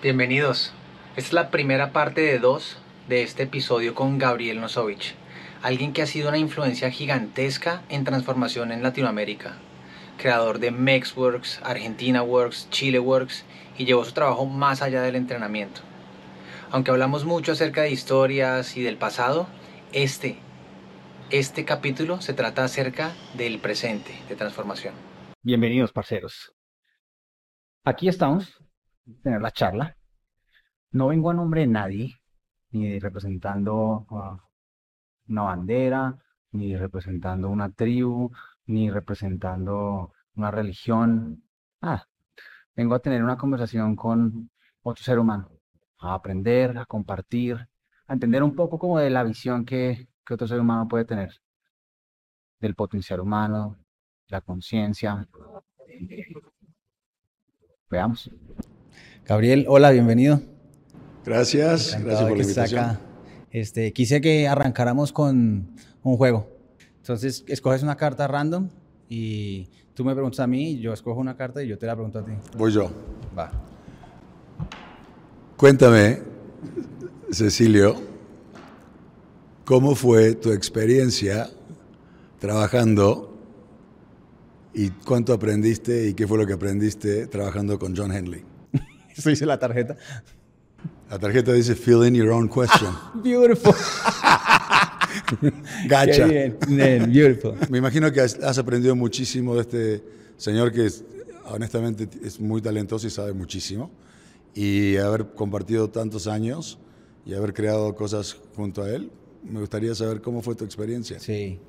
Bienvenidos. 0.00 0.72
Esta 1.16 1.20
es 1.26 1.32
la 1.32 1.50
primera 1.50 1.92
parte 1.92 2.20
de 2.20 2.38
dos 2.38 2.78
de 3.08 3.24
este 3.24 3.42
episodio 3.42 3.96
con 3.96 4.16
Gabriel 4.16 4.60
Nosovich, 4.60 5.16
alguien 5.60 5.92
que 5.92 6.02
ha 6.02 6.06
sido 6.06 6.28
una 6.28 6.38
influencia 6.38 6.88
gigantesca 6.92 7.82
en 7.88 8.04
transformación 8.04 8.70
en 8.70 8.84
Latinoamérica, 8.84 9.56
creador 10.16 10.60
de 10.60 10.70
Mexworks, 10.70 11.60
Argentina 11.64 12.22
Works, 12.22 12.70
Chile 12.70 13.00
Works 13.00 13.44
y 13.76 13.86
llevó 13.86 14.04
su 14.04 14.12
trabajo 14.12 14.46
más 14.46 14.82
allá 14.82 15.02
del 15.02 15.16
entrenamiento. 15.16 15.80
Aunque 16.70 16.92
hablamos 16.92 17.24
mucho 17.24 17.50
acerca 17.50 17.82
de 17.82 17.90
historias 17.90 18.76
y 18.76 18.82
del 18.82 18.98
pasado, 18.98 19.48
este, 19.92 20.38
este 21.30 21.64
capítulo 21.64 22.20
se 22.20 22.34
trata 22.34 22.62
acerca 22.62 23.16
del 23.34 23.58
presente 23.58 24.12
de 24.28 24.36
transformación. 24.36 24.94
Bienvenidos, 25.42 25.90
parceros. 25.90 26.52
Aquí 27.84 28.06
estamos, 28.06 28.62
tener 29.22 29.40
la 29.40 29.50
charla. 29.50 29.96
No 30.92 31.08
vengo 31.08 31.30
a 31.30 31.34
nombre 31.34 31.62
de 31.62 31.66
nadie, 31.66 32.14
ni 32.70 32.98
representando 32.98 34.06
una 35.28 35.42
bandera, 35.42 36.18
ni 36.52 36.76
representando 36.76 37.50
una 37.50 37.70
tribu, 37.70 38.30
ni 38.66 38.90
representando 38.90 40.12
una 40.34 40.50
religión. 40.50 41.42
Ah, 41.82 42.06
vengo 42.74 42.94
a 42.94 43.00
tener 43.00 43.22
una 43.22 43.36
conversación 43.36 43.96
con 43.96 44.50
otro 44.82 45.04
ser 45.04 45.18
humano, 45.18 45.50
a 45.98 46.14
aprender, 46.14 46.78
a 46.78 46.86
compartir, 46.86 47.68
a 48.06 48.12
entender 48.12 48.42
un 48.42 48.54
poco 48.54 48.78
como 48.78 48.98
de 48.98 49.10
la 49.10 49.24
visión 49.24 49.64
que, 49.64 50.08
que 50.24 50.34
otro 50.34 50.46
ser 50.46 50.60
humano 50.60 50.88
puede 50.88 51.04
tener, 51.04 51.40
del 52.60 52.74
potencial 52.74 53.20
humano, 53.20 53.76
la 54.28 54.40
conciencia. 54.40 55.26
Veamos. 57.90 58.30
Gabriel, 59.28 59.66
hola, 59.68 59.90
bienvenido. 59.90 60.40
Gracias, 61.22 61.88
Encantado 61.88 62.06
gracias 62.06 62.28
por 62.30 62.38
la 62.38 62.42
invitación. 62.44 62.80
acá. 62.82 63.00
Este, 63.50 63.92
quise 63.92 64.22
que 64.22 64.48
arrancáramos 64.48 65.12
con 65.12 65.68
un 66.02 66.16
juego. 66.16 66.48
Entonces, 66.96 67.44
escoges 67.46 67.82
una 67.82 67.98
carta 67.98 68.26
random 68.26 68.70
y 69.06 69.68
tú 69.92 70.02
me 70.02 70.14
preguntas 70.14 70.40
a 70.40 70.46
mí, 70.46 70.78
yo 70.78 70.94
escojo 70.94 71.20
una 71.20 71.36
carta 71.36 71.62
y 71.62 71.68
yo 71.68 71.76
te 71.76 71.84
la 71.84 71.94
pregunto 71.94 72.20
a 72.20 72.24
ti. 72.24 72.32
Voy 72.56 72.72
yo. 72.72 72.90
Va. 73.38 73.52
Cuéntame, 75.58 76.20
Cecilio, 77.30 77.96
¿cómo 79.66 79.94
fue 79.94 80.36
tu 80.36 80.52
experiencia 80.52 81.50
trabajando 82.38 83.36
y 84.72 84.88
cuánto 84.88 85.34
aprendiste 85.34 86.08
y 86.08 86.14
qué 86.14 86.26
fue 86.26 86.38
lo 86.38 86.46
que 86.46 86.54
aprendiste 86.54 87.26
trabajando 87.26 87.78
con 87.78 87.94
John 87.94 88.10
Henley? 88.10 88.47
Eso 89.18 89.30
dice 89.30 89.44
la 89.44 89.58
tarjeta. 89.58 89.96
La 91.10 91.18
tarjeta 91.18 91.52
dice 91.52 91.74
fill 91.74 92.06
in 92.06 92.14
your 92.14 92.30
own 92.30 92.48
question. 92.48 92.90
Beautiful. 93.22 93.74
Gacha. 95.88 96.28
Qué 96.28 96.32
bien. 96.32 96.56
Bien, 96.68 97.12
beautiful. 97.12 97.54
Me 97.68 97.78
imagino 97.78 98.12
que 98.12 98.20
has, 98.20 98.36
has 98.36 98.58
aprendido 98.58 98.94
muchísimo 98.94 99.56
de 99.56 99.62
este 99.62 100.04
señor 100.36 100.72
que 100.72 100.86
es, 100.86 101.04
honestamente 101.46 102.08
es 102.22 102.38
muy 102.38 102.62
talentoso 102.62 103.08
y 103.08 103.10
sabe 103.10 103.32
muchísimo. 103.32 103.90
Y 104.54 104.96
haber 104.96 105.26
compartido 105.34 105.90
tantos 105.90 106.28
años 106.28 106.78
y 107.26 107.34
haber 107.34 107.52
creado 107.52 107.94
cosas 107.96 108.36
junto 108.54 108.82
a 108.82 108.90
él, 108.90 109.10
me 109.42 109.60
gustaría 109.60 109.94
saber 109.94 110.20
cómo 110.20 110.42
fue 110.42 110.54
tu 110.54 110.64
experiencia. 110.64 111.18
Sí, 111.18 111.60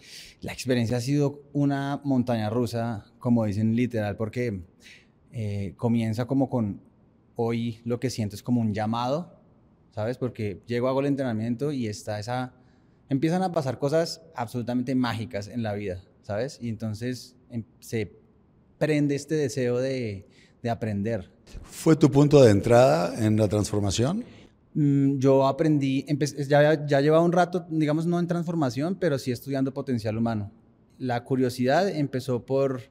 la 0.41 0.53
experiencia 0.53 0.97
ha 0.97 1.01
sido 1.01 1.41
una 1.53 2.01
montaña 2.03 2.49
rusa, 2.49 3.05
como 3.19 3.45
dicen 3.45 3.75
literal, 3.75 4.17
porque 4.17 4.61
eh, 5.31 5.73
comienza 5.77 6.25
como 6.25 6.49
con 6.49 6.81
hoy 7.41 7.79
lo 7.85 8.01
que 8.01 8.09
siento 8.09 8.35
es 8.35 8.43
como 8.43 8.59
un 8.59 8.73
llamado, 8.73 9.39
¿sabes? 9.95 10.17
Porque 10.17 10.61
llego, 10.67 10.89
hago 10.89 10.99
el 10.99 11.05
entrenamiento 11.05 11.71
y 11.71 11.87
está 11.87 12.19
esa... 12.19 12.53
Empiezan 13.07 13.41
a 13.43 13.51
pasar 13.53 13.79
cosas 13.79 14.21
absolutamente 14.35 14.93
mágicas 14.93 15.47
en 15.47 15.63
la 15.63 15.73
vida, 15.73 16.01
¿sabes? 16.21 16.59
Y 16.61 16.67
entonces 16.67 17.37
em- 17.49 17.63
se 17.79 18.11
prende 18.77 19.15
este 19.15 19.35
deseo 19.35 19.77
de, 19.79 20.27
de 20.61 20.69
aprender. 20.69 21.31
¿Fue 21.63 21.95
tu 21.95 22.11
punto 22.11 22.43
de 22.43 22.51
entrada 22.51 23.25
en 23.25 23.37
la 23.37 23.47
transformación? 23.47 24.25
Mm, 24.73 25.17
Yo 25.17 25.47
aprendí, 25.47 26.05
empe- 26.07 26.45
ya, 26.45 26.85
ya 26.85 26.99
llevaba 27.01 27.23
un 27.23 27.31
rato, 27.31 27.65
digamos, 27.69 28.05
no 28.05 28.19
en 28.19 28.27
transformación, 28.27 28.95
pero 28.99 29.17
sí 29.17 29.31
estudiando 29.31 29.73
potencial 29.73 30.17
humano. 30.17 30.51
La 30.97 31.23
curiosidad 31.23 31.87
empezó 31.87 32.45
por 32.45 32.81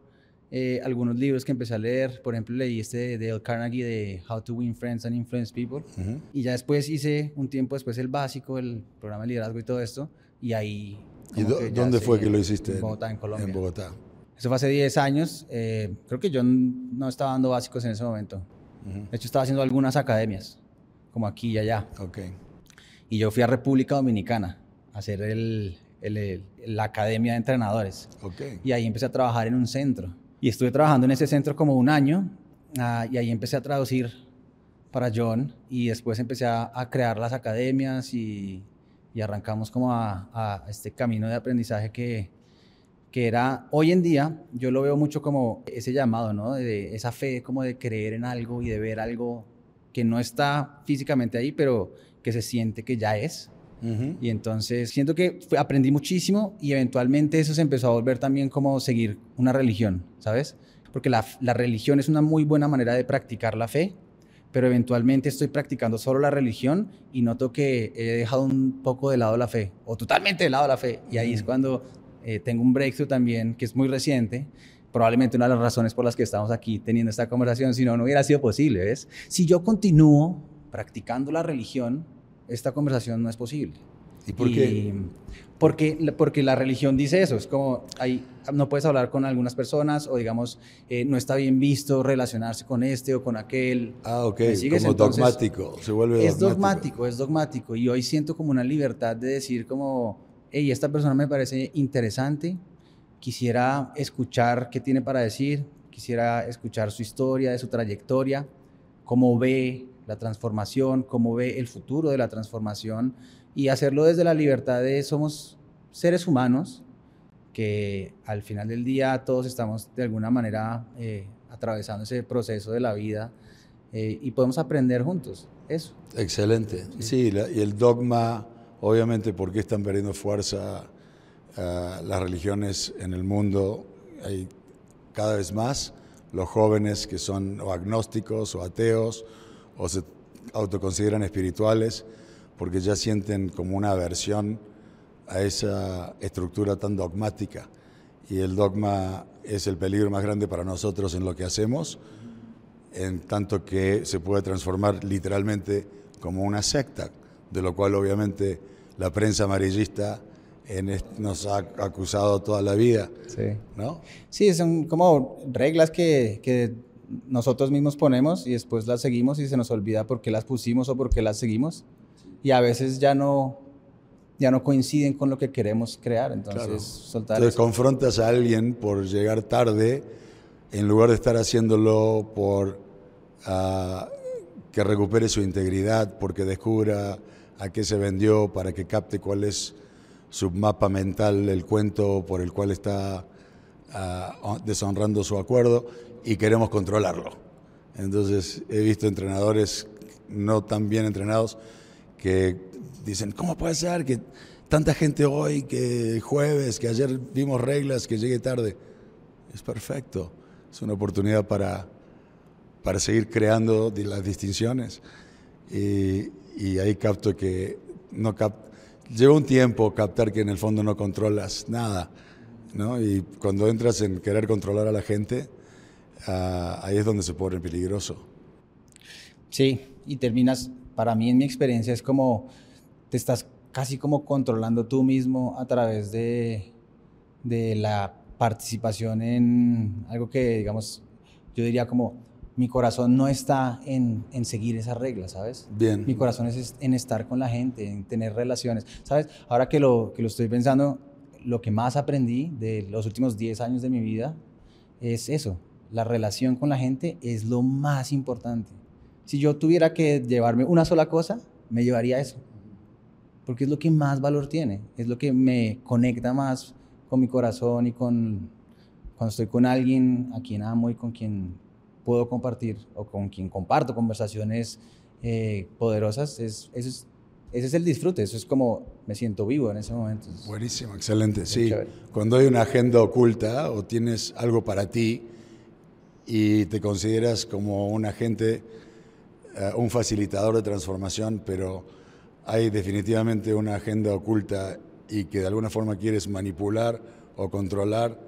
eh, 0.50 0.80
algunos 0.84 1.16
libros 1.18 1.44
que 1.44 1.52
empecé 1.52 1.74
a 1.74 1.78
leer. 1.78 2.22
Por 2.22 2.34
ejemplo, 2.34 2.54
leí 2.56 2.80
este 2.80 3.18
de 3.18 3.28
Dale 3.28 3.42
Carnegie 3.42 3.84
de 3.84 4.22
How 4.28 4.40
to 4.42 4.54
Win 4.54 4.74
Friends 4.74 5.04
and 5.04 5.14
Influence 5.14 5.52
People. 5.52 5.84
Ujú. 6.00 6.20
Y 6.32 6.42
ya 6.42 6.52
después 6.52 6.88
hice 6.88 7.32
un 7.36 7.48
tiempo 7.48 7.76
después 7.76 7.98
el 7.98 8.08
básico, 8.08 8.58
el 8.58 8.82
programa 9.00 9.24
de 9.24 9.28
liderazgo 9.28 9.58
y 9.58 9.64
todo 9.64 9.80
esto. 9.80 10.08
Y 10.40 10.52
ahí... 10.52 10.98
¿Y 11.36 11.42
dónde 11.42 12.00
fue 12.00 12.18
que 12.18 12.30
lo 12.30 12.38
hiciste? 12.38 12.72
En 12.72 12.80
Bogotá, 12.80 13.10
en 13.10 13.16
Colombia. 13.18 13.46
En 13.46 13.52
Bogotá. 13.52 13.92
Eso 14.38 14.48
fue 14.48 14.56
hace 14.56 14.68
10 14.68 14.96
años. 14.98 15.46
eh, 15.50 15.94
creo 16.06 16.18
que 16.20 16.30
yo 16.30 16.42
no 16.42 17.08
estaba 17.08 17.32
dando 17.32 17.50
básicos 17.50 17.84
en 17.84 17.90
ese 17.90 18.04
momento. 18.04 18.40
Ujú. 18.86 19.08
De 19.10 19.16
hecho, 19.16 19.26
estaba 19.26 19.42
haciendo 19.42 19.62
algunas 19.62 19.96
academias, 19.96 20.58
como 21.12 21.26
aquí 21.26 21.50
y 21.50 21.58
allá. 21.58 21.86
Ok. 21.98 22.18
Y 23.10 23.18
yo 23.18 23.30
fui 23.30 23.42
a 23.42 23.46
República 23.46 23.96
Dominicana 23.96 24.58
a 24.94 24.98
hacer 24.98 25.20
el, 25.22 25.76
el- 26.00 26.16
el- 26.16 26.42
la 26.66 26.84
academia 26.84 27.32
de 27.32 27.38
entrenadores. 27.38 28.08
Ok. 28.22 28.40
Y 28.64 28.72
ahí 28.72 28.86
empecé 28.86 29.06
a 29.06 29.12
trabajar 29.12 29.46
en 29.48 29.54
un 29.54 29.66
centro. 29.66 30.14
Y 30.40 30.48
estuve 30.48 30.70
trabajando 30.70 31.04
en 31.04 31.10
ese 31.10 31.26
centro 31.26 31.56
como 31.56 31.74
un 31.74 31.88
año. 31.88 32.30
ah, 32.78 33.06
y 33.10 33.16
ahí 33.16 33.30
empecé 33.30 33.56
a 33.56 33.60
traducir 33.60 34.10
para 34.90 35.10
John. 35.14 35.52
Y 35.68 35.88
después 35.88 36.18
empecé 36.18 36.46
a, 36.46 36.88
crear 36.90 37.18
las 37.18 37.32
academias 37.32 38.14
y, 38.14 38.62
arrancamos 39.20 39.72
como 39.72 39.92
a, 39.92 40.28
a 40.32 40.70
este 40.70 40.92
camino 40.92 41.26
de 41.26 41.34
aprendizaje 41.34 41.90
que, 41.90 42.30
que 43.10 43.26
era, 43.26 43.66
hoy 43.70 43.92
en 43.92 44.02
día, 44.02 44.38
yo 44.52 44.70
lo 44.70 44.82
veo 44.82 44.96
mucho 44.96 45.22
como 45.22 45.62
ese 45.66 45.92
llamado, 45.92 46.32
¿no? 46.32 46.54
De 46.54 46.94
esa 46.94 47.10
fe, 47.10 47.42
como 47.42 47.62
de 47.62 47.78
creer 47.78 48.12
en 48.12 48.24
algo 48.24 48.60
y 48.62 48.68
de 48.68 48.78
ver 48.78 49.00
algo 49.00 49.44
que 49.92 50.04
no 50.04 50.20
está 50.20 50.82
físicamente 50.84 51.38
ahí, 51.38 51.52
pero 51.52 51.94
que 52.22 52.32
se 52.32 52.42
siente 52.42 52.84
que 52.84 52.96
ya 52.96 53.16
es. 53.16 53.50
Y 54.20 54.30
entonces 54.30 54.90
siento 54.90 55.14
que 55.14 55.38
fue- 55.48 55.58
aprendí 55.58 55.90
muchísimo 55.92 56.56
y 56.60 56.72
eventualmente 56.72 57.38
eso 57.38 57.54
se 57.54 57.62
empezó 57.62 57.88
a 57.88 57.90
volver 57.90 58.18
también 58.18 58.48
como 58.48 58.80
seguir 58.80 59.18
una 59.36 59.52
religión, 59.52 60.04
¿sabes? 60.18 60.56
Porque 60.92 61.10
la, 61.10 61.24
la 61.40 61.54
religión 61.54 62.00
es 62.00 62.08
una 62.08 62.20
muy 62.22 62.44
buena 62.44 62.66
manera 62.66 62.94
de 62.94 63.04
practicar 63.04 63.56
la 63.56 63.68
fe, 63.68 63.94
pero 64.50 64.66
eventualmente 64.66 65.28
estoy 65.28 65.48
practicando 65.48 65.98
solo 65.98 66.18
la 66.18 66.30
religión 66.30 66.88
y 67.12 67.22
noto 67.22 67.52
que 67.52 67.92
he 67.94 68.04
dejado 68.16 68.42
un 68.42 68.80
poco 68.82 69.10
de 69.10 69.18
lado 69.18 69.36
la 69.36 69.46
fe, 69.46 69.70
o 69.84 69.96
totalmente 69.96 70.44
de 70.44 70.50
lado 70.50 70.66
la 70.66 70.76
fe. 70.76 71.00
Y 71.10 71.18
ahí 71.18 71.32
es 71.34 71.42
cuando 71.42 71.84
eh, 72.24 72.40
tengo 72.40 72.62
un 72.62 72.72
breakthrough 72.72 73.06
también, 73.08 73.54
que 73.54 73.64
es 73.66 73.76
muy 73.76 73.86
reciente, 73.88 74.46
probablemente 74.90 75.36
una 75.36 75.46
de 75.46 75.50
las 75.54 75.60
razones 75.62 75.92
por 75.94 76.04
las 76.04 76.16
que 76.16 76.22
estamos 76.22 76.50
aquí 76.50 76.78
teniendo 76.78 77.10
esta 77.10 77.28
conversación, 77.28 77.74
si 77.74 77.84
no, 77.84 77.96
no 77.96 78.04
hubiera 78.04 78.24
sido 78.24 78.40
posible, 78.40 78.80
¿ves? 78.84 79.06
Si 79.28 79.44
yo 79.46 79.62
continúo 79.62 80.42
practicando 80.70 81.30
la 81.30 81.42
religión, 81.42 82.06
esta 82.48 82.72
conversación 82.72 83.22
no 83.22 83.30
es 83.30 83.36
posible. 83.36 83.78
¿Y 84.26 84.32
por 84.32 84.52
qué? 84.52 84.94
Porque, 85.58 86.14
porque 86.16 86.42
la 86.42 86.54
religión 86.54 86.96
dice 86.96 87.20
eso, 87.20 87.34
es 87.34 87.46
como, 87.48 87.84
ahí 87.98 88.24
no 88.52 88.68
puedes 88.68 88.84
hablar 88.84 89.10
con 89.10 89.24
algunas 89.24 89.54
personas 89.56 90.06
o 90.06 90.16
digamos, 90.16 90.60
eh, 90.88 91.04
no 91.04 91.16
está 91.16 91.34
bien 91.34 91.58
visto 91.58 92.02
relacionarse 92.02 92.64
con 92.64 92.84
este 92.84 93.14
o 93.14 93.24
con 93.24 93.36
aquel. 93.36 93.94
Ah, 94.04 94.24
ok. 94.26 94.36
Como 94.36 94.90
Entonces, 94.90 94.96
dogmático. 94.96 95.76
Se 95.80 95.90
vuelve 95.90 96.24
Es 96.24 96.38
dogmático, 96.38 97.06
es 97.06 97.16
dogmático. 97.16 97.74
Y 97.74 97.88
hoy 97.88 98.02
siento 98.02 98.36
como 98.36 98.50
una 98.50 98.62
libertad 98.62 99.16
de 99.16 99.28
decir 99.28 99.66
como, 99.66 100.18
hey, 100.52 100.70
esta 100.70 100.88
persona 100.90 101.14
me 101.14 101.26
parece 101.26 101.72
interesante, 101.74 102.56
quisiera 103.18 103.92
escuchar 103.96 104.70
qué 104.70 104.78
tiene 104.78 105.02
para 105.02 105.20
decir, 105.20 105.64
quisiera 105.90 106.46
escuchar 106.46 106.92
su 106.92 107.02
historia, 107.02 107.50
de 107.50 107.58
su 107.58 107.66
trayectoria, 107.66 108.46
cómo 109.04 109.36
ve 109.38 109.86
la 110.08 110.16
transformación, 110.18 111.02
cómo 111.04 111.34
ve 111.34 111.58
el 111.60 111.68
futuro 111.68 112.08
de 112.10 112.18
la 112.18 112.28
transformación 112.28 113.14
y 113.54 113.68
hacerlo 113.68 114.04
desde 114.04 114.24
la 114.24 114.34
libertad 114.34 114.80
de 114.82 115.02
somos 115.02 115.58
seres 115.92 116.26
humanos 116.26 116.82
que 117.52 118.14
al 118.24 118.42
final 118.42 118.68
del 118.68 118.84
día 118.84 119.24
todos 119.24 119.46
estamos 119.46 119.88
de 119.94 120.04
alguna 120.04 120.30
manera 120.30 120.86
eh, 120.98 121.26
atravesando 121.50 122.04
ese 122.04 122.22
proceso 122.22 122.72
de 122.72 122.80
la 122.80 122.94
vida 122.94 123.30
eh, 123.92 124.18
y 124.22 124.30
podemos 124.30 124.58
aprender 124.58 125.02
juntos. 125.02 125.46
Eso. 125.68 125.92
Excelente. 126.16 126.86
Sí, 127.00 127.30
la- 127.30 127.50
y 127.50 127.60
el 127.60 127.76
dogma, 127.76 128.46
obviamente, 128.80 129.34
porque 129.34 129.60
están 129.60 129.82
perdiendo 129.82 130.14
fuerza 130.14 130.84
ah, 131.56 132.00
las 132.02 132.20
religiones 132.22 132.94
en 132.98 133.12
el 133.12 133.24
mundo? 133.24 133.84
Hay 134.24 134.48
cada 135.12 135.36
vez 135.36 135.52
más 135.52 135.92
los 136.32 136.48
jóvenes 136.48 137.06
que 137.06 137.18
son 137.18 137.60
o 137.60 137.72
agnósticos 137.72 138.54
o 138.54 138.62
ateos 138.62 139.24
o 139.78 139.88
se 139.88 140.02
autoconsideran 140.52 141.22
espirituales 141.22 142.04
porque 142.58 142.80
ya 142.80 142.96
sienten 142.96 143.48
como 143.48 143.76
una 143.76 143.92
aversión 143.92 144.58
a 145.26 145.40
esa 145.40 146.14
estructura 146.20 146.76
tan 146.76 146.96
dogmática. 146.96 147.68
Y 148.28 148.40
el 148.40 148.56
dogma 148.56 149.24
es 149.42 149.66
el 149.66 149.78
peligro 149.78 150.10
más 150.10 150.22
grande 150.22 150.46
para 150.48 150.64
nosotros 150.64 151.14
en 151.14 151.24
lo 151.24 151.34
que 151.34 151.44
hacemos 151.44 151.98
en 152.94 153.20
tanto 153.20 153.64
que 153.64 154.04
se 154.04 154.20
puede 154.20 154.42
transformar 154.42 155.04
literalmente 155.04 155.86
como 156.20 156.42
una 156.42 156.62
secta, 156.62 157.10
de 157.50 157.62
lo 157.62 157.74
cual 157.74 157.94
obviamente 157.94 158.60
la 158.98 159.10
prensa 159.12 159.44
amarillista 159.44 160.20
nos 161.18 161.46
ha 161.46 161.58
acusado 161.58 162.42
toda 162.42 162.60
la 162.60 162.74
vida. 162.74 163.08
Sí. 163.26 163.56
¿no? 163.76 164.00
Sí, 164.28 164.52
son 164.52 164.84
como 164.84 165.38
reglas 165.50 165.90
que, 165.90 166.40
que, 166.42 166.74
nosotros 167.26 167.70
mismos 167.70 167.96
ponemos 167.96 168.46
y 168.46 168.52
después 168.52 168.86
las 168.86 169.00
seguimos 169.00 169.38
y 169.38 169.48
se 169.48 169.56
nos 169.56 169.70
olvida 169.70 170.06
por 170.06 170.20
qué 170.20 170.30
las 170.30 170.44
pusimos 170.44 170.88
o 170.88 170.96
por 170.96 171.10
qué 171.10 171.22
las 171.22 171.38
seguimos. 171.38 171.84
Y 172.42 172.50
a 172.50 172.60
veces 172.60 172.98
ya 172.98 173.14
no, 173.14 173.58
ya 174.38 174.50
no 174.50 174.62
coinciden 174.62 175.14
con 175.14 175.30
lo 175.30 175.38
que 175.38 175.50
queremos 175.50 175.98
crear. 176.02 176.32
Entonces, 176.32 176.82
soltar 176.82 177.38
Entonces 177.38 177.56
confrontas 177.56 178.18
a 178.18 178.28
alguien 178.28 178.74
por 178.74 179.04
llegar 179.04 179.42
tarde 179.42 180.02
en 180.70 180.86
lugar 180.86 181.08
de 181.08 181.14
estar 181.14 181.36
haciéndolo 181.36 182.30
por 182.34 182.78
ah, 183.46 184.08
que 184.70 184.84
recupere 184.84 185.28
su 185.28 185.40
integridad, 185.40 186.18
porque 186.18 186.44
descubra 186.44 187.18
a 187.58 187.68
qué 187.70 187.84
se 187.84 187.96
vendió, 187.96 188.52
para 188.52 188.72
que 188.72 188.84
capte 188.84 189.18
cuál 189.18 189.44
es 189.44 189.74
su 190.30 190.50
mapa 190.50 190.88
mental, 190.88 191.48
el 191.48 191.64
cuento 191.64 192.24
por 192.26 192.40
el 192.40 192.52
cual 192.52 192.70
está 192.70 193.26
deshonrando 194.64 195.24
su 195.24 195.38
acuerdo 195.38 195.86
y 196.24 196.36
queremos 196.36 196.68
controlarlo. 196.68 197.32
Entonces 197.96 198.62
he 198.68 198.80
visto 198.80 199.06
entrenadores 199.06 199.86
no 200.28 200.62
tan 200.62 200.88
bien 200.88 201.04
entrenados 201.06 201.58
que 202.16 202.56
dicen, 203.04 203.32
¿cómo 203.32 203.56
puede 203.56 203.74
ser 203.74 204.04
que 204.04 204.20
tanta 204.68 204.94
gente 204.94 205.24
hoy, 205.24 205.62
que 205.62 206.20
jueves, 206.20 206.78
que 206.78 206.88
ayer 206.88 207.18
vimos 207.34 207.60
reglas, 207.60 208.06
que 208.06 208.18
llegue 208.18 208.38
tarde? 208.38 208.76
Es 209.54 209.62
perfecto, 209.62 210.30
es 210.70 210.82
una 210.82 210.92
oportunidad 210.92 211.46
para, 211.46 211.86
para 212.82 213.00
seguir 213.00 213.30
creando 213.30 213.92
las 213.96 214.22
distinciones. 214.22 215.00
Y, 215.70 216.30
y 216.56 216.78
ahí 216.78 216.96
capto 216.96 217.36
que 217.36 217.78
no 218.12 218.34
lleva 219.14 219.34
un 219.34 219.44
tiempo 219.44 219.94
captar 219.94 220.32
que 220.32 220.40
en 220.40 220.48
el 220.48 220.58
fondo 220.58 220.82
no 220.82 220.96
controlas 220.96 221.66
nada, 221.68 222.10
¿no? 222.74 223.00
Y 223.00 223.22
cuando 223.38 223.68
entras 223.68 224.00
en 224.00 224.20
querer 224.20 224.46
controlar 224.46 224.86
a 224.86 224.92
la 224.92 225.02
gente, 225.02 225.48
ah, 226.26 226.80
ahí 226.82 226.96
es 226.96 227.04
donde 227.04 227.22
se 227.22 227.34
pone 227.34 227.60
peligroso. 227.60 228.16
Sí, 229.50 229.80
y 230.06 230.16
terminas, 230.16 230.70
para 230.94 231.14
mí 231.14 231.30
en 231.30 231.38
mi 231.38 231.44
experiencia 231.44 231.92
es 231.92 232.02
como, 232.02 232.48
te 233.10 233.16
estás 233.16 233.46
casi 233.72 233.98
como 233.98 234.24
controlando 234.24 234.86
tú 234.86 235.02
mismo 235.02 235.58
a 235.58 235.66
través 235.66 236.12
de, 236.12 236.72
de 237.44 237.74
la 237.76 238.14
participación 238.38 239.22
en 239.22 240.06
algo 240.08 240.30
que, 240.30 240.58
digamos, 240.58 241.02
yo 241.54 241.64
diría 241.64 241.86
como 241.86 242.28
mi 242.58 242.66
corazón 242.66 243.16
no 243.16 243.28
está 243.28 243.80
en, 243.86 244.24
en, 244.32 244.44
seguir 244.44 244.76
esas 244.76 244.96
reglas, 244.96 245.32
¿sabes? 245.32 245.68
Bien. 245.70 246.04
Mi 246.04 246.16
corazón 246.16 246.48
es 246.48 246.74
en 246.80 246.92
estar 246.92 247.28
con 247.28 247.38
la 247.38 247.48
gente, 247.48 247.88
en 247.88 248.02
tener 248.02 248.34
relaciones, 248.34 248.84
¿sabes? 249.04 249.28
Ahora 249.48 249.68
que 249.68 249.78
lo, 249.78 250.12
que 250.12 250.22
lo 250.22 250.28
estoy 250.28 250.48
pensando, 250.48 250.98
lo 251.44 251.60
que 251.60 251.70
más 251.70 251.96
aprendí 251.96 252.50
de 252.58 252.86
los 252.90 253.06
últimos 253.06 253.36
10 253.36 253.60
años 253.60 253.82
de 253.82 253.90
mi 253.90 254.00
vida 254.00 254.34
es 255.00 255.28
eso, 255.28 255.58
la 255.90 256.04
relación 256.04 256.56
con 256.56 256.68
la 256.68 256.78
gente 256.78 257.18
es 257.22 257.44
lo 257.44 257.62
más 257.62 258.12
importante. 258.12 258.72
Si 259.24 259.38
yo 259.38 259.56
tuviera 259.56 259.94
que 259.94 260.20
llevarme 260.20 260.64
una 260.64 260.84
sola 260.84 261.08
cosa, 261.08 261.38
me 261.70 261.84
llevaría 261.84 262.18
eso, 262.18 262.36
porque 263.46 263.64
es 263.64 263.70
lo 263.70 263.78
que 263.78 263.90
más 263.90 264.20
valor 264.20 264.46
tiene, 264.46 264.80
es 264.96 265.06
lo 265.06 265.18
que 265.18 265.32
me 265.32 265.80
conecta 265.84 266.32
más 266.32 266.74
con 267.08 267.20
mi 267.20 267.28
corazón 267.28 267.86
y 267.86 267.92
con 267.92 268.50
cuando 269.16 269.30
estoy 269.30 269.46
con 269.48 269.66
alguien 269.66 270.30
a 270.32 270.40
quien 270.40 270.62
amo 270.62 270.90
y 270.90 270.94
con 270.94 271.10
quien 271.10 271.54
puedo 272.04 272.28
compartir 272.28 272.78
o 272.94 273.04
con 273.04 273.28
quien 273.28 273.48
comparto 273.48 273.94
conversaciones 273.94 274.78
eh, 275.22 275.68
poderosas, 275.76 276.38
es, 276.38 276.70
ese 277.52 277.66
es 277.66 277.74
el 277.74 277.84
disfrute, 277.84 278.22
eso 278.22 278.36
es 278.36 278.44
como 278.44 278.86
me 279.06 279.14
siento 279.14 279.46
vivo 279.46 279.70
en 279.70 279.78
ese 279.78 279.94
momento. 279.94 280.28
Buenísimo, 280.46 280.94
excelente, 280.94 281.46
sí. 281.46 281.72
Cuando 282.12 282.36
hay 282.36 282.46
una 282.46 282.62
agenda 282.62 283.02
oculta 283.02 283.70
o 283.70 283.84
tienes 283.84 284.34
algo 284.36 284.62
para 284.62 284.90
ti 284.90 285.22
y 286.26 286.66
te 286.66 286.80
consideras 286.80 287.46
como 287.46 287.88
un 287.88 288.04
agente, 288.04 288.62
eh, 289.56 289.70
un 289.76 289.88
facilitador 289.88 290.56
de 290.56 290.62
transformación, 290.62 291.42
pero 291.44 291.84
hay 292.44 292.68
definitivamente 292.68 293.54
una 293.54 293.76
agenda 293.76 294.12
oculta 294.14 294.78
y 295.08 295.24
que 295.24 295.40
de 295.40 295.46
alguna 295.46 295.70
forma 295.70 295.96
quieres 295.96 296.28
manipular 296.28 297.00
o 297.36 297.48
controlar 297.48 298.18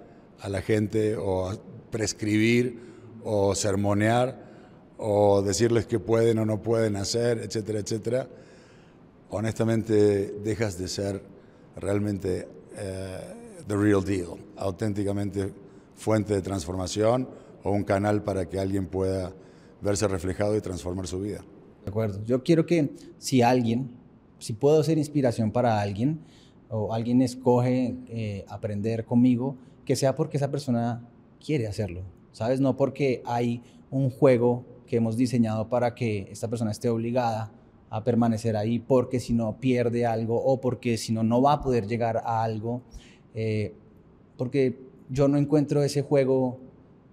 a 0.40 0.48
la 0.48 0.62
gente 0.62 1.16
o 1.16 1.52
prescribir 1.90 2.78
o 3.22 3.54
sermonear 3.54 4.48
o 4.96 5.42
decirles 5.42 5.86
que 5.86 5.98
pueden 5.98 6.38
o 6.38 6.46
no 6.46 6.62
pueden 6.62 6.96
hacer, 6.96 7.38
etcétera, 7.38 7.80
etcétera, 7.80 8.28
honestamente 9.30 10.32
dejas 10.42 10.78
de 10.78 10.88
ser 10.88 11.22
realmente 11.76 12.48
eh, 12.76 13.18
the 13.66 13.76
real 13.76 14.04
deal, 14.04 14.38
auténticamente 14.56 15.52
fuente 15.94 16.34
de 16.34 16.42
transformación 16.42 17.28
o 17.62 17.70
un 17.70 17.84
canal 17.84 18.22
para 18.22 18.48
que 18.48 18.58
alguien 18.58 18.86
pueda 18.86 19.32
verse 19.80 20.08
reflejado 20.08 20.56
y 20.56 20.60
transformar 20.60 21.06
su 21.06 21.20
vida. 21.20 21.44
De 21.84 21.90
acuerdo. 21.90 22.22
Yo 22.24 22.42
quiero 22.42 22.66
que 22.66 22.90
si 23.18 23.42
alguien, 23.42 23.90
si 24.38 24.52
puedo 24.52 24.82
ser 24.82 24.98
inspiración 24.98 25.50
para 25.50 25.80
alguien 25.80 26.20
o 26.68 26.92
alguien 26.92 27.22
escoge 27.22 27.96
eh, 28.08 28.44
aprender 28.48 29.04
conmigo, 29.04 29.56
que 29.84 29.96
sea 29.96 30.14
porque 30.14 30.36
esa 30.36 30.50
persona 30.50 31.08
quiere 31.44 31.66
hacerlo, 31.66 32.02
¿sabes? 32.32 32.60
No 32.60 32.76
porque 32.76 33.22
hay 33.24 33.62
un 33.90 34.10
juego 34.10 34.64
que 34.86 34.96
hemos 34.96 35.16
diseñado 35.16 35.68
para 35.68 35.94
que 35.94 36.28
esta 36.30 36.48
persona 36.48 36.70
esté 36.70 36.88
obligada 36.88 37.52
a 37.90 38.04
permanecer 38.04 38.56
ahí 38.56 38.78
porque 38.78 39.18
si 39.18 39.32
no 39.32 39.58
pierde 39.58 40.06
algo 40.06 40.40
o 40.42 40.60
porque 40.60 40.96
si 40.96 41.12
no 41.12 41.24
no 41.24 41.42
va 41.42 41.54
a 41.54 41.60
poder 41.60 41.86
llegar 41.86 42.18
a 42.18 42.42
algo. 42.42 42.82
Eh, 43.34 43.74
porque 44.36 44.78
yo 45.08 45.28
no 45.28 45.36
encuentro 45.36 45.82
ese 45.82 46.02
juego 46.02 46.58